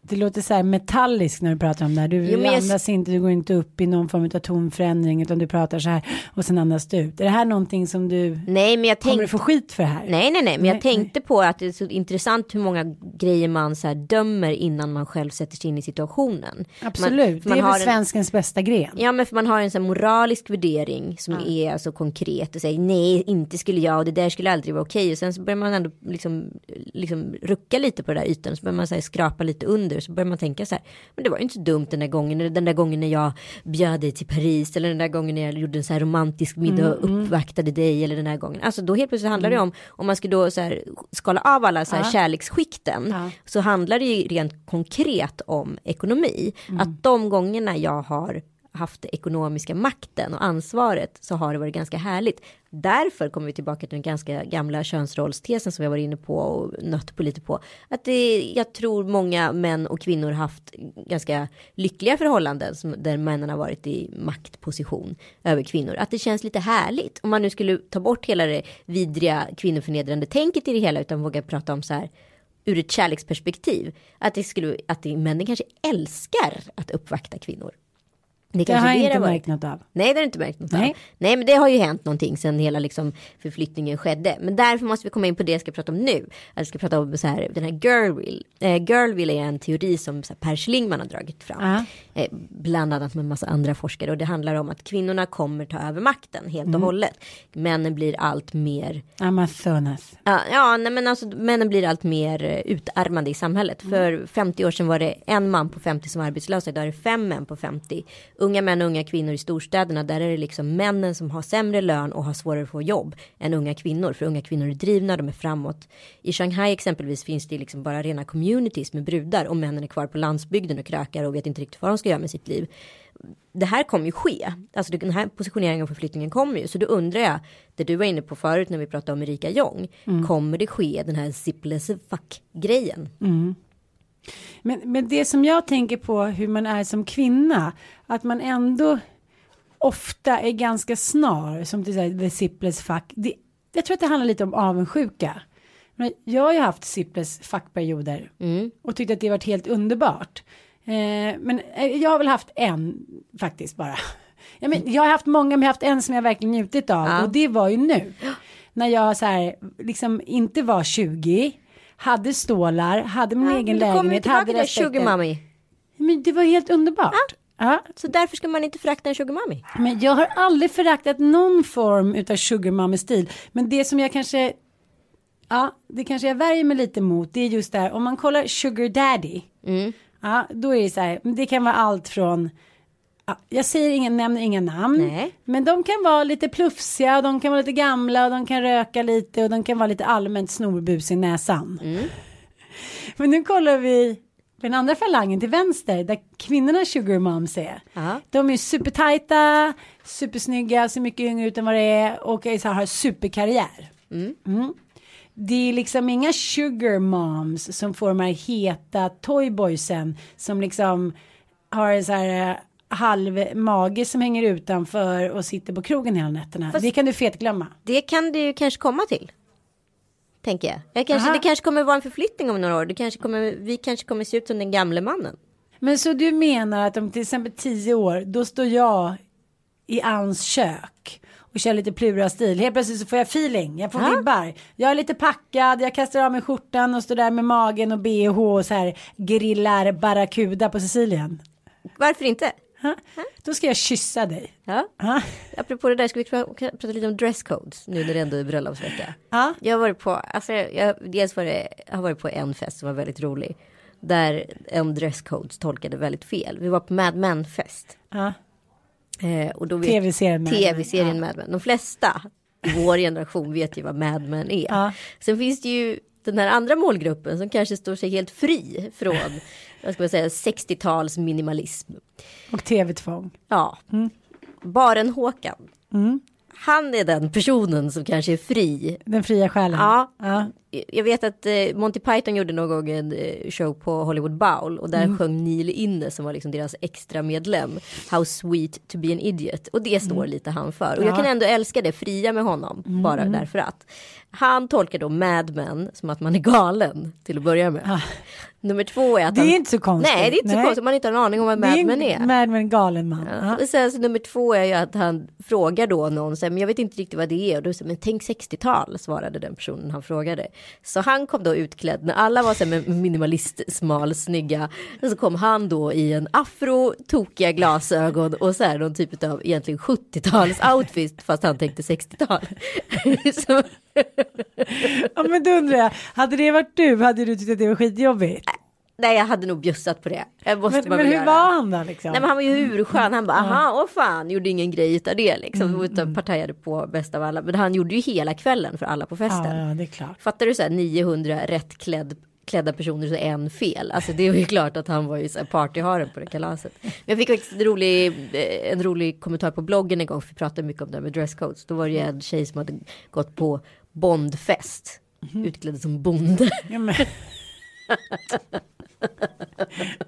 [0.02, 2.08] Det låter så här metalliskt när du pratar om det här.
[2.08, 5.22] Du Jo, men jag- andas inte, du går inte upp i någon form av tonförändring
[5.22, 7.20] utan du pratar så här och sen andas du ut.
[7.20, 9.82] Är det här någonting som du Nej men jag kommer tänkte du få skit för
[9.82, 10.06] det här?
[10.08, 12.84] Nej, nej, nej, men jag Nej, tänkte på att det är så intressant hur många
[13.18, 16.64] grejer man så här dömer innan man själv sätter sig in i situationen.
[16.82, 18.90] Absolut, Man, det är väl en, svenskens bästa gren.
[18.96, 22.78] Ja, men för man har en sån moralisk värdering som är alltså konkret och säger
[22.78, 25.12] nej, inte skulle jag och det där skulle aldrig vara okej.
[25.12, 26.50] Och sen så börjar man ändå liksom,
[26.94, 29.89] liksom rucka lite på den där ytan, så börjar man så här, skrapa lite under,
[29.98, 30.84] så börjar man tänka så här,
[31.16, 33.08] men det var ju inte så dumt den där gången, eller den där gången när
[33.08, 33.32] jag
[33.64, 36.56] bjöd dig till Paris, eller den där gången när jag gjorde en så här romantisk
[36.56, 38.60] middag och uppvaktade dig, eller den där gången.
[38.62, 41.64] Alltså då helt plötsligt handlar det om, om man ska då så här skala av
[41.64, 43.30] alla så här kärleksskikten, Ja.
[43.44, 46.52] så handlar det ju rent konkret om ekonomi.
[46.78, 51.96] Att de gångerna jag har haft ekonomiska makten och ansvaret så har det varit ganska
[51.96, 52.40] härligt.
[52.70, 56.82] Därför kommer vi tillbaka till den ganska gamla könsrollstesen som jag var inne på och
[56.82, 57.60] nött på lite på.
[57.88, 60.74] Att det, jag tror många män och kvinnor haft
[61.06, 65.94] ganska lyckliga förhållanden som, där männen har varit i maktposition över kvinnor.
[65.94, 67.20] Att det känns lite härligt.
[67.22, 71.22] Om man nu skulle ta bort hela det vidriga kvinnoförnedrande tänket i det hela utan
[71.22, 72.10] våga prata om så här
[72.64, 73.96] ur ett kärleksperspektiv.
[74.18, 77.74] Att det skulle, att det, männen kanske älskar att uppvakta kvinnor.
[78.52, 79.30] Det, Det har jag inte varit.
[79.30, 79.82] märkt något av.
[79.92, 80.90] Nej, det har du inte märkt något Nej.
[80.90, 80.96] av.
[81.18, 84.36] Nej, men det har ju hänt någonting sen hela liksom förflyttningen skedde.
[84.40, 86.26] Men därför måste vi komma in på det jag ska prata om nu.
[86.54, 88.44] Jag ska prata om så här, den här Girlwill.
[88.60, 91.62] Eh, Girlwill är en teori som så här, Per Schlingmann har dragit fram.
[91.62, 91.84] Ja.
[92.22, 94.10] Eh, bland annat med en massa andra forskare.
[94.10, 97.24] Och det handlar om att kvinnorna kommer ta över makten helt och hållet.
[97.52, 100.12] Männen blir allt mer Amazonas.
[100.24, 103.82] Ja, ja nej, men alltså männen blir allt mer eh, utarmade i samhället.
[103.82, 106.68] För 50 år sedan var det en man på 50 som var arbetslös.
[106.68, 108.04] Idag är det fem män på 50.
[108.40, 110.02] Unga män och unga kvinnor i storstäderna.
[110.04, 113.16] Där är det liksom männen som har sämre lön och har svårare att få jobb
[113.38, 114.12] än unga kvinnor.
[114.12, 115.88] För unga kvinnor är drivna, de är framåt.
[116.22, 119.44] I Shanghai exempelvis finns det liksom bara rena communities med brudar.
[119.44, 122.08] Och männen är kvar på landsbygden och krökar och vet inte riktigt vad de ska
[122.08, 122.68] göra med sitt liv
[123.52, 124.52] det här kommer ju ske.
[124.74, 126.68] Alltså den här positioneringen och förflyttningen kommer ju.
[126.68, 127.38] Så då undrar jag,
[127.74, 129.88] det du var inne på förut när vi pratade om Erika Jong.
[130.26, 133.08] Kommer det ske den här zipless fuck grejen?
[134.62, 137.72] Men, men det som jag tänker på hur man är som kvinna,
[138.06, 138.98] att man ändå
[139.78, 143.04] ofta är ganska snar, som till exempel the zipless fuck.
[143.14, 143.34] Det,
[143.72, 145.42] jag tror att det handlar lite om avundsjuka.
[145.96, 148.30] Men jag har ju haft zipless fuck-perioder
[148.82, 150.42] och tyckt att det varit helt underbart.
[150.84, 153.06] Eh, men eh, jag har väl haft en
[153.40, 153.94] faktiskt bara.
[154.58, 156.90] Ja, men jag har haft många, men jag har haft en som jag verkligen njutit
[156.90, 157.22] av Ja.
[157.24, 158.12] och det var ju nu.
[158.72, 161.52] När jag så här, liksom inte var 20,
[162.00, 164.92] hade stålar, hade min egen kommer vi lägenhet, hade det, respekten.
[164.92, 165.38] sugar mommy.
[165.96, 167.34] Men det var helt underbart.
[167.58, 167.84] Ja.
[167.96, 169.62] Så därför ska man inte förakta en sugar mommy.
[169.78, 173.30] Men jag har aldrig föraktat någon form utav sugar mommy stil.
[173.52, 174.52] Men det som jag kanske,
[175.48, 178.46] ja, det kanske jag värjer mig lite mot, det är just där, om man kollar
[178.46, 179.40] sugar daddy,
[180.20, 182.50] ja, då är det så här, det kan vara allt från, ja,
[183.48, 185.34] jag säger ingen, nämner inga namn, Nej.
[185.44, 188.62] men de kan vara lite plufsiga, och de kan vara lite gamla, och de kan
[188.62, 191.80] röka lite, och de kan vara lite allmänt snorbus i näsan.
[193.16, 194.16] Men nu kollar vi
[194.60, 197.82] den andra falangen till vänster där kvinnorna sugar moms är.
[197.92, 198.20] Ja.
[198.30, 199.72] De är supertajta,
[200.04, 203.90] supersnygga, ser mycket yngre ut än vad det är och är så här, har superkarriär.
[204.10, 204.74] Mm.
[205.34, 211.12] Det är liksom inga sugar moms som får de här heta toyboysen som liksom
[211.70, 216.72] har så här halv mage som hänger utanför och sitter på krogen hela nätterna.
[216.72, 217.66] Fast- Det kan du fetglömma.
[217.82, 219.32] Det kan ju kanske komma till.
[220.44, 220.80] Tänker jag.
[220.92, 221.36] jag kanske, Aha.
[221.36, 222.84] det kanske kommer vara en förflyttning om några år.
[222.86, 225.36] Det kanske kommer, vi kanske kommer se ut som den gamle mannen.
[225.78, 229.14] Men så du menar att om till exempel tio år, då står jag
[229.86, 232.58] i Anns kök och kör lite plura-stil.
[232.60, 234.08] Helt plötsligt så får jag feeling, jag får Ja.
[234.16, 234.54] vibbar.
[234.76, 237.98] Jag är lite packad, jag kastar av mig skjortan och står där med magen och
[237.98, 241.42] bh och så här grillar barracuda på Sicilien.
[241.98, 242.52] Varför inte?
[242.82, 242.94] Ha?
[243.44, 244.52] Då ska jag kyssa dig.
[244.64, 244.88] Ja.
[245.00, 245.22] Ha?
[245.56, 248.44] Apropå det där, ska vi pra- prata lite om dresscodes nu när det ändå är
[248.44, 249.14] bröllopsvecka?
[249.30, 249.54] Ja.
[249.60, 252.78] Jag har varit på, alltså jag, dels var det, jag har varit på en fest
[252.78, 253.56] som var väldigt rolig.
[254.00, 256.58] Där en dresscodes tolkade väldigt fel.
[256.60, 257.98] Vi var på Mad Men fest.
[258.10, 258.32] Ja.
[259.28, 261.20] Eh, och då vet- TV-serien Mad Men, TV-serien.
[261.20, 261.50] Mad Men.
[261.50, 262.22] De flesta
[262.66, 264.66] i vår generation vet ju vad Mad Men är.
[264.68, 264.92] Ja.
[265.20, 269.16] Sen finns det ju den här andra målgruppen som kanske står sig helt fri från
[269.84, 271.92] vad ska man säga, 60-tals minimalism.
[272.52, 273.30] Och tv-tvång.
[273.48, 273.78] Ja,
[274.62, 275.68] Baren Håkan.
[276.54, 278.96] Han är den personen som kanske är fri.
[279.04, 279.78] Den fria själen.
[279.80, 280.12] Ja.
[280.18, 280.46] ja.
[280.70, 284.78] Jag vet att eh, Monty Python gjorde någon gång en eh, show på Hollywood Bowl
[284.78, 287.70] och där sjöng Neil Inne som var liksom deras extra medlem
[288.10, 291.26] How sweet to be an idiot och det står lite han för och jag kan
[291.26, 293.86] ändå älska det fria med honom bara därför att
[294.30, 298.00] han tolkar då Mad Men som att man är galen till att börja med.
[298.62, 300.14] Nummer två är att Det är han, inte så konstigt.
[300.16, 300.64] Nej det är inte så Nej.
[300.64, 302.18] konstigt om man inte har en aning om vad är Mad Men är.
[302.18, 303.28] Mad Men galen man.
[303.30, 303.46] Ja.
[303.46, 303.56] Ja.
[303.56, 306.58] Och sen så nummer två är ju att han frågar då någon, så här, men
[306.58, 307.56] jag vet inte riktigt vad det är.
[307.56, 310.46] Och då säger men tänk 60-tal, svarade den personen han frågade.
[310.82, 314.68] Så han kom då utklädd, när alla var så här med minimalist, smal, snygga.
[315.02, 319.24] Och så kom han då i en afro, tokiga glasögon och så här någon typ
[319.24, 322.40] av egentligen 70-tals outfit, fast han tänkte 60-tal.
[325.14, 327.76] ja men då undrar jag, hade det varit du, hade du tyckt att det var
[327.76, 328.50] skitjobbigt?
[329.00, 330.24] Nej, jag hade nog bjussat på det.
[330.44, 331.24] Men, men hur göra.
[331.24, 332.12] var han då liksom?
[332.12, 335.16] Nej men han var ju hurskön, han bara aha, åh fan, gjorde ingen grej utav
[335.16, 337.42] det liksom, utan partajade på bäst av alla.
[337.42, 339.56] Men han gjorde ju hela kvällen för alla på festen.
[339.56, 340.22] ja, ja, det är klart.
[340.22, 343.90] Fattar du så här 900 rätt klädd, klädda personer så en fel.
[343.90, 346.72] Alltså det var ju klart att han var ju så partyharen på det kalaset.
[346.82, 350.28] Men jag fick faktiskt en rolig, eh, en rolig kommentar på bloggen en gång, för
[350.28, 351.64] vi pratade mycket om det här med dresscodes.
[351.64, 352.72] Då var det ju en tjej som hade
[353.10, 353.60] gått på
[353.92, 355.00] Bondfest,
[355.34, 356.50] utklädd som bonde.
[356.68, 356.78] Ja,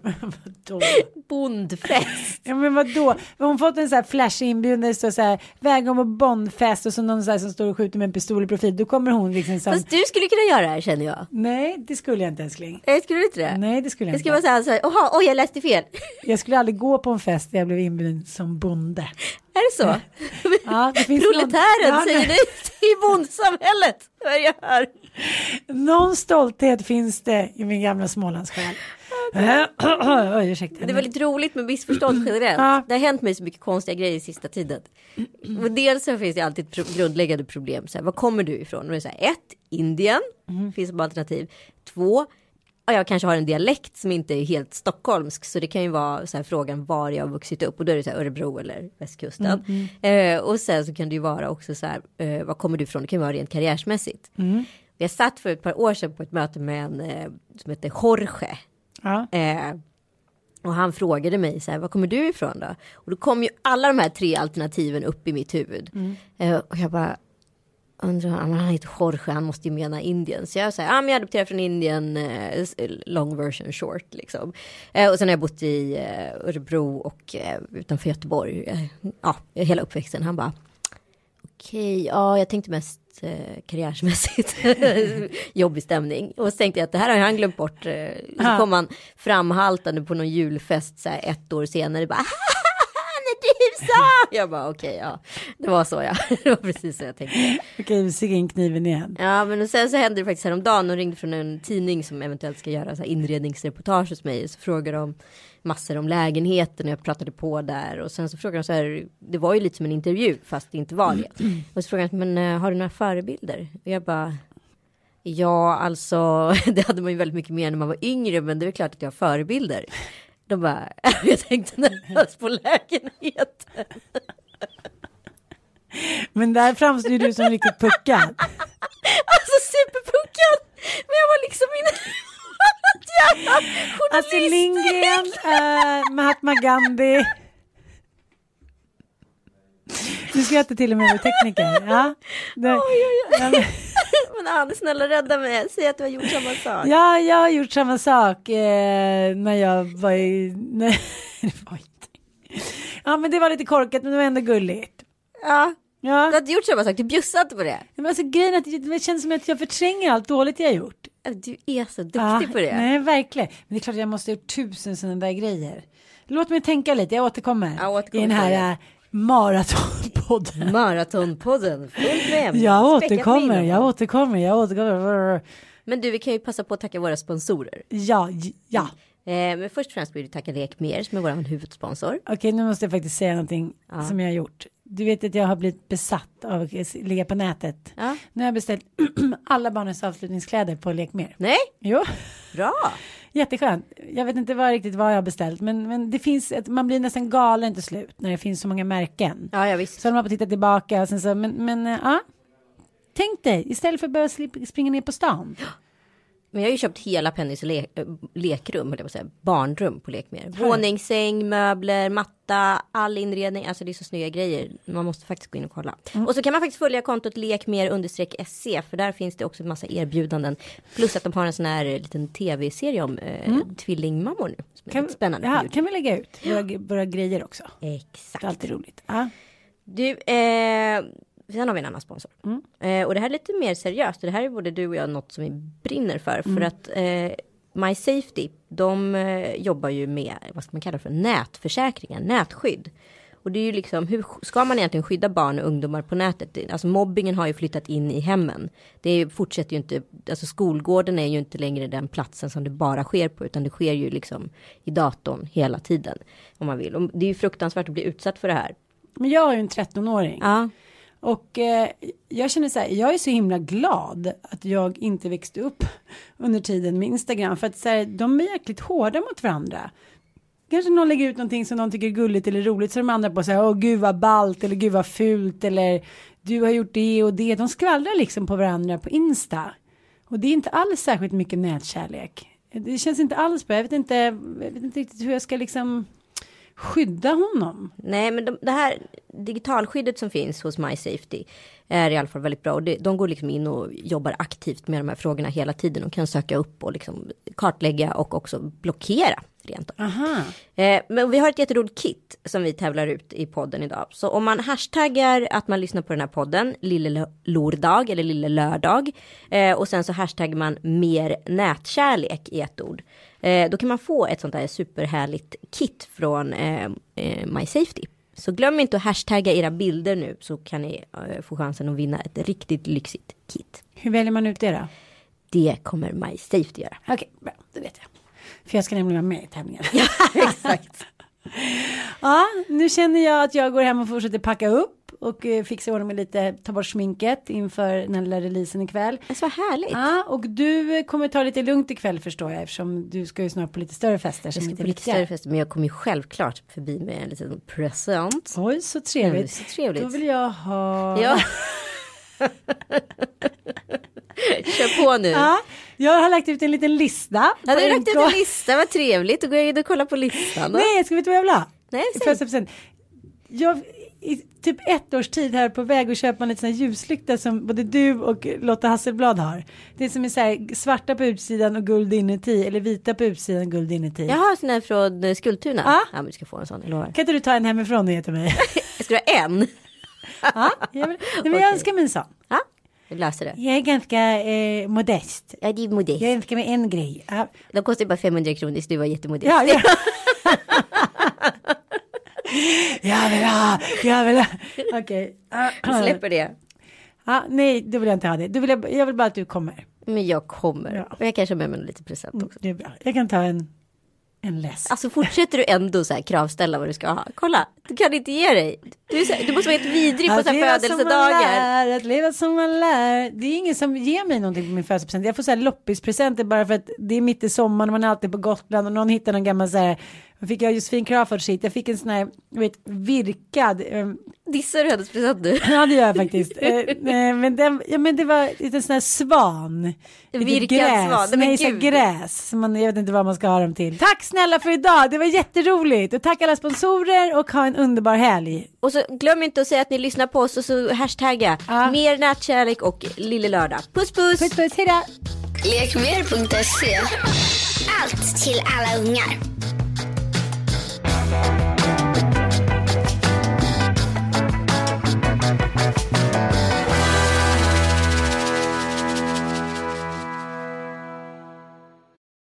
[0.03, 0.81] vadå?
[1.29, 2.41] Bondfest!
[2.43, 3.15] Ja men vadå?
[3.39, 6.87] Hon fått en så här flashig inbjudan där det står så här välkommen på Bondfest
[6.87, 8.77] och så någon så här som står och skjuter med en pistol i profil.
[8.77, 9.73] Då kommer hon liksom som...
[9.73, 11.27] Fast du skulle kunna göra det här känner jag.
[11.31, 12.83] Nej det skulle jag inte älskling.
[12.87, 13.59] Eh, Skulle du inte det?
[13.59, 14.41] Nej det skulle jag Det inte.
[14.43, 15.85] ska vara så här, så här oj jag läste fel.
[16.23, 19.09] Jag skulle aldrig gå på en fest där jag blev inbjuden som bonde.
[19.55, 20.01] Är det så?
[20.65, 22.39] Ja, det finns Proletären någon, säger nej.
[22.81, 23.97] till bondsamhället.
[24.25, 24.87] Vad är jag hör?
[25.69, 28.75] Någon stolthet finns det i min gamla Smålandssjäl.
[30.37, 30.87] Oj, ursäkta.
[30.87, 32.59] Det var lite roligt med missförstånd generellt.
[32.59, 32.83] Ja.
[32.89, 34.81] Det har hänt mig så mycket konstiga grejer i sista tiden.
[35.63, 37.87] Och dels så finns det alltid pro- grundläggande problem.
[37.89, 38.81] Så här, var kommer du ifrån?
[38.85, 39.39] Och det är så här, ett,
[39.71, 40.21] Indien.
[40.75, 41.51] Finns som alternativ.
[41.95, 42.27] Två,
[42.87, 45.45] jag kanske har en dialekt som inte är helt stockholmsk.
[45.45, 47.79] Så det kan ju vara så här, frågan var jag har vuxit upp.
[47.79, 49.65] Och då är det så här, Örebro eller västkusten.
[50.03, 52.85] Eh, och sen så kan det ju vara också så här, eh, var kommer du
[52.85, 53.03] ifrån?
[53.03, 54.31] Det kan ju vara rent karriärsmässigt.
[54.99, 57.93] Jag satt för ett par år sedan på ett möte med en eh, som heter
[58.03, 58.59] Jorge.
[59.03, 59.27] Ja.
[59.33, 59.75] Eh,
[60.63, 62.67] och han frågade mig så här, var kommer du ifrån då?
[62.95, 65.91] Och då kom ju alla de här tre alternativen upp i mitt huvud.
[66.39, 67.17] Eh, och jag bara,
[68.03, 70.47] undrar, han heter Jorge, han måste ju mena Indien.
[70.47, 72.67] Så jag säger, ja men jag adopterade från Indien, eh,
[73.07, 74.53] long version short liksom.
[74.93, 77.37] Eh, och sen har jag bott i eh, Örebro och
[77.73, 78.89] utanför Göteborg,
[79.21, 80.23] ja, hela uppväxten.
[80.23, 80.53] Han bara,
[81.55, 82.99] okej, ja jag tänkte mest
[83.67, 84.57] karriärsmässigt.
[85.53, 86.33] Jobbig stämning.
[86.37, 87.85] Och så tänkte jag att det här har han glömt bort.
[88.37, 92.07] Så kom han framhaltande på någon julfest så här, ett år senare.
[92.07, 92.62] Bara, han
[93.87, 94.37] så!
[94.37, 95.21] Jag bara okej, ja.
[95.59, 96.15] Det var så ja.
[96.45, 97.59] Det var precis så jag tänkte.
[97.79, 99.17] Okej, vi sticker in kniven igen.
[99.19, 100.89] Ja, men och sen så hände det faktiskt häromdagen.
[100.89, 104.49] De ringde från en tidning som eventuellt ska göra så här inredningsreportage hos mig.
[104.49, 105.15] Så frågade de
[105.63, 107.99] massor om lägenheten och jag pratade på där.
[108.01, 110.73] Och sen så frågade de så här, det var ju lite som en intervju fast
[110.73, 111.29] det inte var det.
[111.75, 113.69] Och så frågade de, men eh, har du några förebilder?
[113.85, 114.37] Och jag bara,
[115.23, 118.41] ja alltså, det hade man ju väldigt mycket mer när man var yngre.
[118.41, 119.85] Men det är klart att jag har förebilder.
[120.53, 120.89] De bara,
[121.23, 123.85] jag tänkte närmast på lägenheten.
[126.33, 128.35] Men där framstår du som riktigt puckad.
[129.35, 130.59] Alltså superpuckad.
[131.07, 131.93] Men jag var liksom inne
[133.21, 133.61] jävla
[134.17, 134.37] Alltså.
[134.37, 137.25] Lindgren, eh, Mahatma Gandhi.
[140.33, 141.87] Du skrattar till och med med tekniker.
[141.87, 142.15] Ja,
[142.57, 142.81] det, ja,
[143.41, 143.53] men-
[144.45, 145.67] Men Ann, snälla rädda mig.
[145.71, 146.87] Säg att du har gjort samma sak.
[146.87, 150.55] ja, jag har gjort samma sak eh, när jag var i...
[150.57, 150.99] Nej,
[151.41, 152.19] det var inte.
[153.05, 155.03] Ja, men det var lite korkat, men det var ändå gulligt.
[155.43, 155.75] Ja.
[156.05, 157.79] Ja, Du har inte gjort samma sak, du bjussade inte på det.
[157.95, 160.75] men alltså grejen är att det känns som att jag förtränger allt dåligt jag har
[160.75, 161.09] gjort.
[161.35, 162.77] Du är så duktig Ja, på det.
[162.77, 163.49] Nej, verkligen.
[163.69, 165.85] Men det är klart att jag måste ha gjort tusen sådana där grejer.
[166.27, 167.73] Låt mig tänka lite, jag återkommer.
[167.81, 168.77] Ja, återkom I den här
[169.13, 170.73] maratonpodden.
[170.73, 172.57] Maratonpodden, fullt med.
[172.57, 175.41] Jag med återkommer, jag återkommer, jag återkommer.
[175.85, 177.83] Men du, vi kan ju passa på att tacka våra sponsorer.
[177.89, 178.29] Ja,
[178.69, 178.89] ja.
[179.25, 182.19] Eh, men först och främst vill vi tacka Lekmer som är vår huvudsponsor.
[182.27, 183.73] Okej, nu måste jag faktiskt säga någonting
[184.09, 184.67] som jag har gjort.
[184.95, 187.93] Du vet att jag har blivit besatt av att ligga på nätet.
[187.97, 188.17] Ja.
[188.33, 188.85] Nu har jag beställt
[189.45, 191.35] alla barnens avslutningskläder på Lekmer.
[191.39, 192.03] Nej, Jo,
[192.55, 192.73] bra.
[193.33, 193.93] jätteskönt.
[194.13, 196.87] Jag vet inte vad, riktigt vad jag har beställt, men, men det finns ett, man
[196.87, 199.49] blir nästan galen till slut när det finns så många märken.
[199.53, 200.01] Ja, ja visst.
[200.01, 202.21] Så håller man på titta tillbaka och sen så, men, men äh, ja.
[203.17, 204.29] Tänk dig, istället för att behöva
[204.67, 205.57] springa ner på stan.
[206.55, 209.27] Men jag har ju köpt hela Pennys le äh, lekrum, höll jag på att säga,
[209.41, 210.49] barnrum på Lekmer.
[210.59, 213.67] Våningssäng, möbler, matta, all inredning.
[213.67, 214.71] Alltså det är så snygga grejer.
[214.85, 215.95] Man måste faktiskt gå in och kolla.
[216.15, 216.27] Mm.
[216.27, 218.67] Och så kan man faktiskt följa kontot lekmer understreck SC.
[218.91, 220.57] För där finns det också en massa erbjudanden.
[220.95, 224.65] Plus att de har en sån här liten tv-serie om eh, tvillingmammor nu.
[224.75, 225.47] Som Kan, spännande.
[225.47, 227.63] ja, kan vi lägga ut våra, våra grejer också?
[227.81, 228.45] Det är Exakt.
[228.45, 229.03] alltid roligt.
[229.07, 229.29] Ja.
[229.85, 231.05] Du, eh,
[231.53, 232.31] sen har vi en annan sponsor.
[232.45, 232.63] Mm.
[232.81, 234.21] Eh, och det här är lite mer seriöst.
[234.21, 235.51] Det här är både du och jag något som vi
[235.83, 236.43] brinner för.
[236.45, 236.57] Mm.
[236.57, 237.37] För att eh,
[237.73, 242.91] My Safety, de eh, jobbar ju med, vad ska man kalla det för, nätförsäkringar, nätskydd.
[243.43, 246.73] Och det är ju liksom, hur ska man egentligen skydda barn och ungdomar på nätet?
[246.73, 248.69] Alltså mobbingen har ju flyttat in i hemmen.
[249.01, 253.05] Det fortsätter ju inte, alltså skolgården är ju inte längre den platsen som det bara
[253.05, 254.51] sker på, utan det sker ju liksom
[254.85, 256.19] i datorn hela tiden.
[256.59, 256.95] Om man vill.
[256.95, 258.75] Och det är ju fruktansvärt att bli utsatt för det här.
[259.15, 260.39] Men jag har ju en 13-åring.
[260.43, 260.69] Ja,
[261.23, 261.89] och eh,
[262.29, 265.85] jag känner så här, jag är så himla glad att jag inte växte upp
[266.37, 267.57] under tiden med Instagram.
[267.57, 269.91] För att så här, de är jäkligt hårda mot varandra.
[270.71, 273.31] Kanske någon lägger ut någonting som någon tycker är gulligt eller roligt så de andra
[273.31, 276.05] på så här, åh gud vad ballt eller gud vad fult eller
[276.41, 277.55] du har gjort det och det.
[277.55, 279.71] De skvallrar liksom på varandra på Insta.
[280.25, 282.49] Och det är inte alls särskilt mycket nätkärlek.
[282.73, 283.77] Det känns inte alls bra.
[283.77, 286.05] Jag vet inte, jag vet inte riktigt hur jag ska liksom
[286.83, 287.93] skydda honom.
[287.97, 288.99] Nej, men de, det här
[289.33, 291.45] digitalskyddet som finns hos My Safety
[291.89, 292.73] är i alla fall väldigt bra.
[292.73, 296.05] Och det, de går liksom in och jobbar aktivt med de här frågorna hela tiden
[296.05, 299.97] och kan söka upp och liksom kartlägga och också blockera rent av.
[300.07, 300.43] Aha.
[300.75, 304.07] Eh, men vi har ett jätteroligt kit som vi tävlar ut i podden idag.
[304.11, 308.49] Så om man hashtaggar att man lyssnar på den här podden, Lille Lordag eller Lille
[308.49, 309.11] Lördag.
[309.51, 313.03] Eh, och sen så hashtaggar man mer nätkärlek i ett ord.
[313.43, 318.03] Eh, då kan man få ett sånt här superhärligt kit från eh, eh, My Safety.
[318.35, 321.97] Så glöm inte att hashtagga era bilder nu så kan ni eh, få chansen att
[321.97, 323.85] vinna ett riktigt lyxigt kit.
[323.95, 324.89] Hur väljer man ut det då?
[325.51, 326.97] Det kommer My Safety göra.
[327.09, 328.07] Okej, bra, det vet jag.
[328.71, 329.85] För jag ska nämligen vara med i tävlingen.
[330.35, 331.07] Exakt.
[332.21, 335.91] ja, nu känner jag att jag går hem och fortsätter packa upp och eh, fixa
[335.91, 339.19] i ordning med lite, ta bort sminket inför den här lilla releasen ikväll.
[339.35, 339.91] Så härligt.
[339.91, 343.51] Ja, och du eh, kommer ta lite lugnt ikväll förstår jag eftersom du ska ju
[343.51, 345.15] snart på lite större fester Jag ska inte på lite viktiga.
[345.15, 348.55] större fest, men jag kommer ju självklart förbi med en liten present.
[348.57, 349.53] Oj, så trevligt.
[349.53, 350.03] så trevligt.
[350.03, 351.21] Då vill jag ha...
[351.23, 351.39] Ja.
[354.65, 355.29] Kör på nu.
[355.29, 355.59] Ja,
[355.97, 357.55] jag har lagt ut en liten lista.
[357.63, 359.41] Ja, du har lagt ut en lista, vad trevligt.
[359.41, 360.73] Då går jag in och kollar på listan.
[360.73, 360.79] Då.
[360.79, 361.65] Nej, ska vi veta vad jag vill ha?
[361.91, 362.05] Nej,
[362.49, 362.67] säg.
[363.49, 363.83] Jag
[364.23, 367.83] i typ ett års tid här på väg att köpa en liten ljuslykta som både
[367.83, 369.65] du och Lotta Hasselblad har.
[369.97, 373.25] Det är som är så här svarta på utsidan och guld inuti eller vita på
[373.25, 374.27] utsidan och guld inuti.
[374.27, 375.83] Jag har sån här från eh, Skultuna.
[375.85, 376.01] Ja.
[376.13, 377.05] Ja, men du ska få en sån, jag lovar.
[377.05, 378.55] Kan inte du ta en hemifrån och ge till mig?
[378.99, 379.67] Jag ska ha en.
[380.55, 381.73] ja, jag, vill, nej, men jag Okej.
[381.73, 382.25] önskar mig en sån.
[382.49, 382.59] Ja,
[383.09, 383.55] vi löser det.
[383.57, 385.55] Jag är ganska eh, modest.
[385.61, 386.21] Ja, det är modest.
[386.21, 387.25] Jag önskar mig en grej.
[387.29, 389.47] Ja, De kostar bara 500 kronor, så du var jättemodest.
[389.47, 389.81] ja, ja.
[393.03, 394.47] jag vill ha, jag vill ha.
[394.93, 395.37] Okej.
[395.87, 396.51] Vi släpper det.
[397.25, 398.49] Ja, nej, då vill jag inte ha det.
[398.49, 399.87] Då vill jag, jag vill bara att du kommer.
[400.07, 400.95] Men jag kommer.
[400.95, 401.17] Ja.
[401.17, 402.59] Och jag kanske har med mig lite present också.
[402.63, 402.93] Det är bra.
[403.03, 403.69] Jag kan ta en,
[404.43, 404.91] en läsk.
[404.91, 407.27] Alltså fortsätter du ändå så här kravställa vad du ska ha.
[407.35, 408.81] Kolla, du kan inte ge dig.
[409.11, 411.87] Du, är så, du måste vara helt vidrig på så här man födelsedagar.
[411.87, 413.31] lär, att leva som man lär.
[413.31, 415.27] Det är ingen som ger mig någonting på min födelsedagspresent.
[415.27, 418.05] Jag får så här loppispresenter bara för att det är mitt i sommaren och man
[418.05, 419.97] är alltid på Gotland och någon hittar någon gammal så här.
[420.43, 421.65] Vad fick jag Josefin Crafoord shit.
[421.65, 423.81] Jag fick en sån här, du vet, virkad.
[423.81, 424.07] eh,
[424.53, 425.59] Dissar du hennes present nu?
[425.69, 426.53] Ja det gör jag faktiskt.
[426.63, 429.95] Eh, men, den, ja, men det var lite sån här svan.
[430.33, 431.09] Virkad gräs.
[431.09, 431.39] svan.
[431.39, 432.53] Nej, Nej, så gräs.
[432.53, 433.99] Man, jag vet inte vad man ska ha dem till.
[433.99, 435.11] Tack snälla för idag.
[435.11, 436.15] Det var jätteroligt.
[436.15, 438.67] Och tack alla sponsorer och ha en underbar helg.
[438.81, 441.91] Och så glöm inte att säga att ni lyssnar på oss och så hashtagga Ja.
[441.91, 443.81] mer nätkärlek och lille lördag.
[443.93, 444.41] Puss puss!
[444.41, 445.01] Puss puss, hejdå.
[445.65, 446.99] Lekmer.se
[448.03, 449.52] Allt till alla ungar.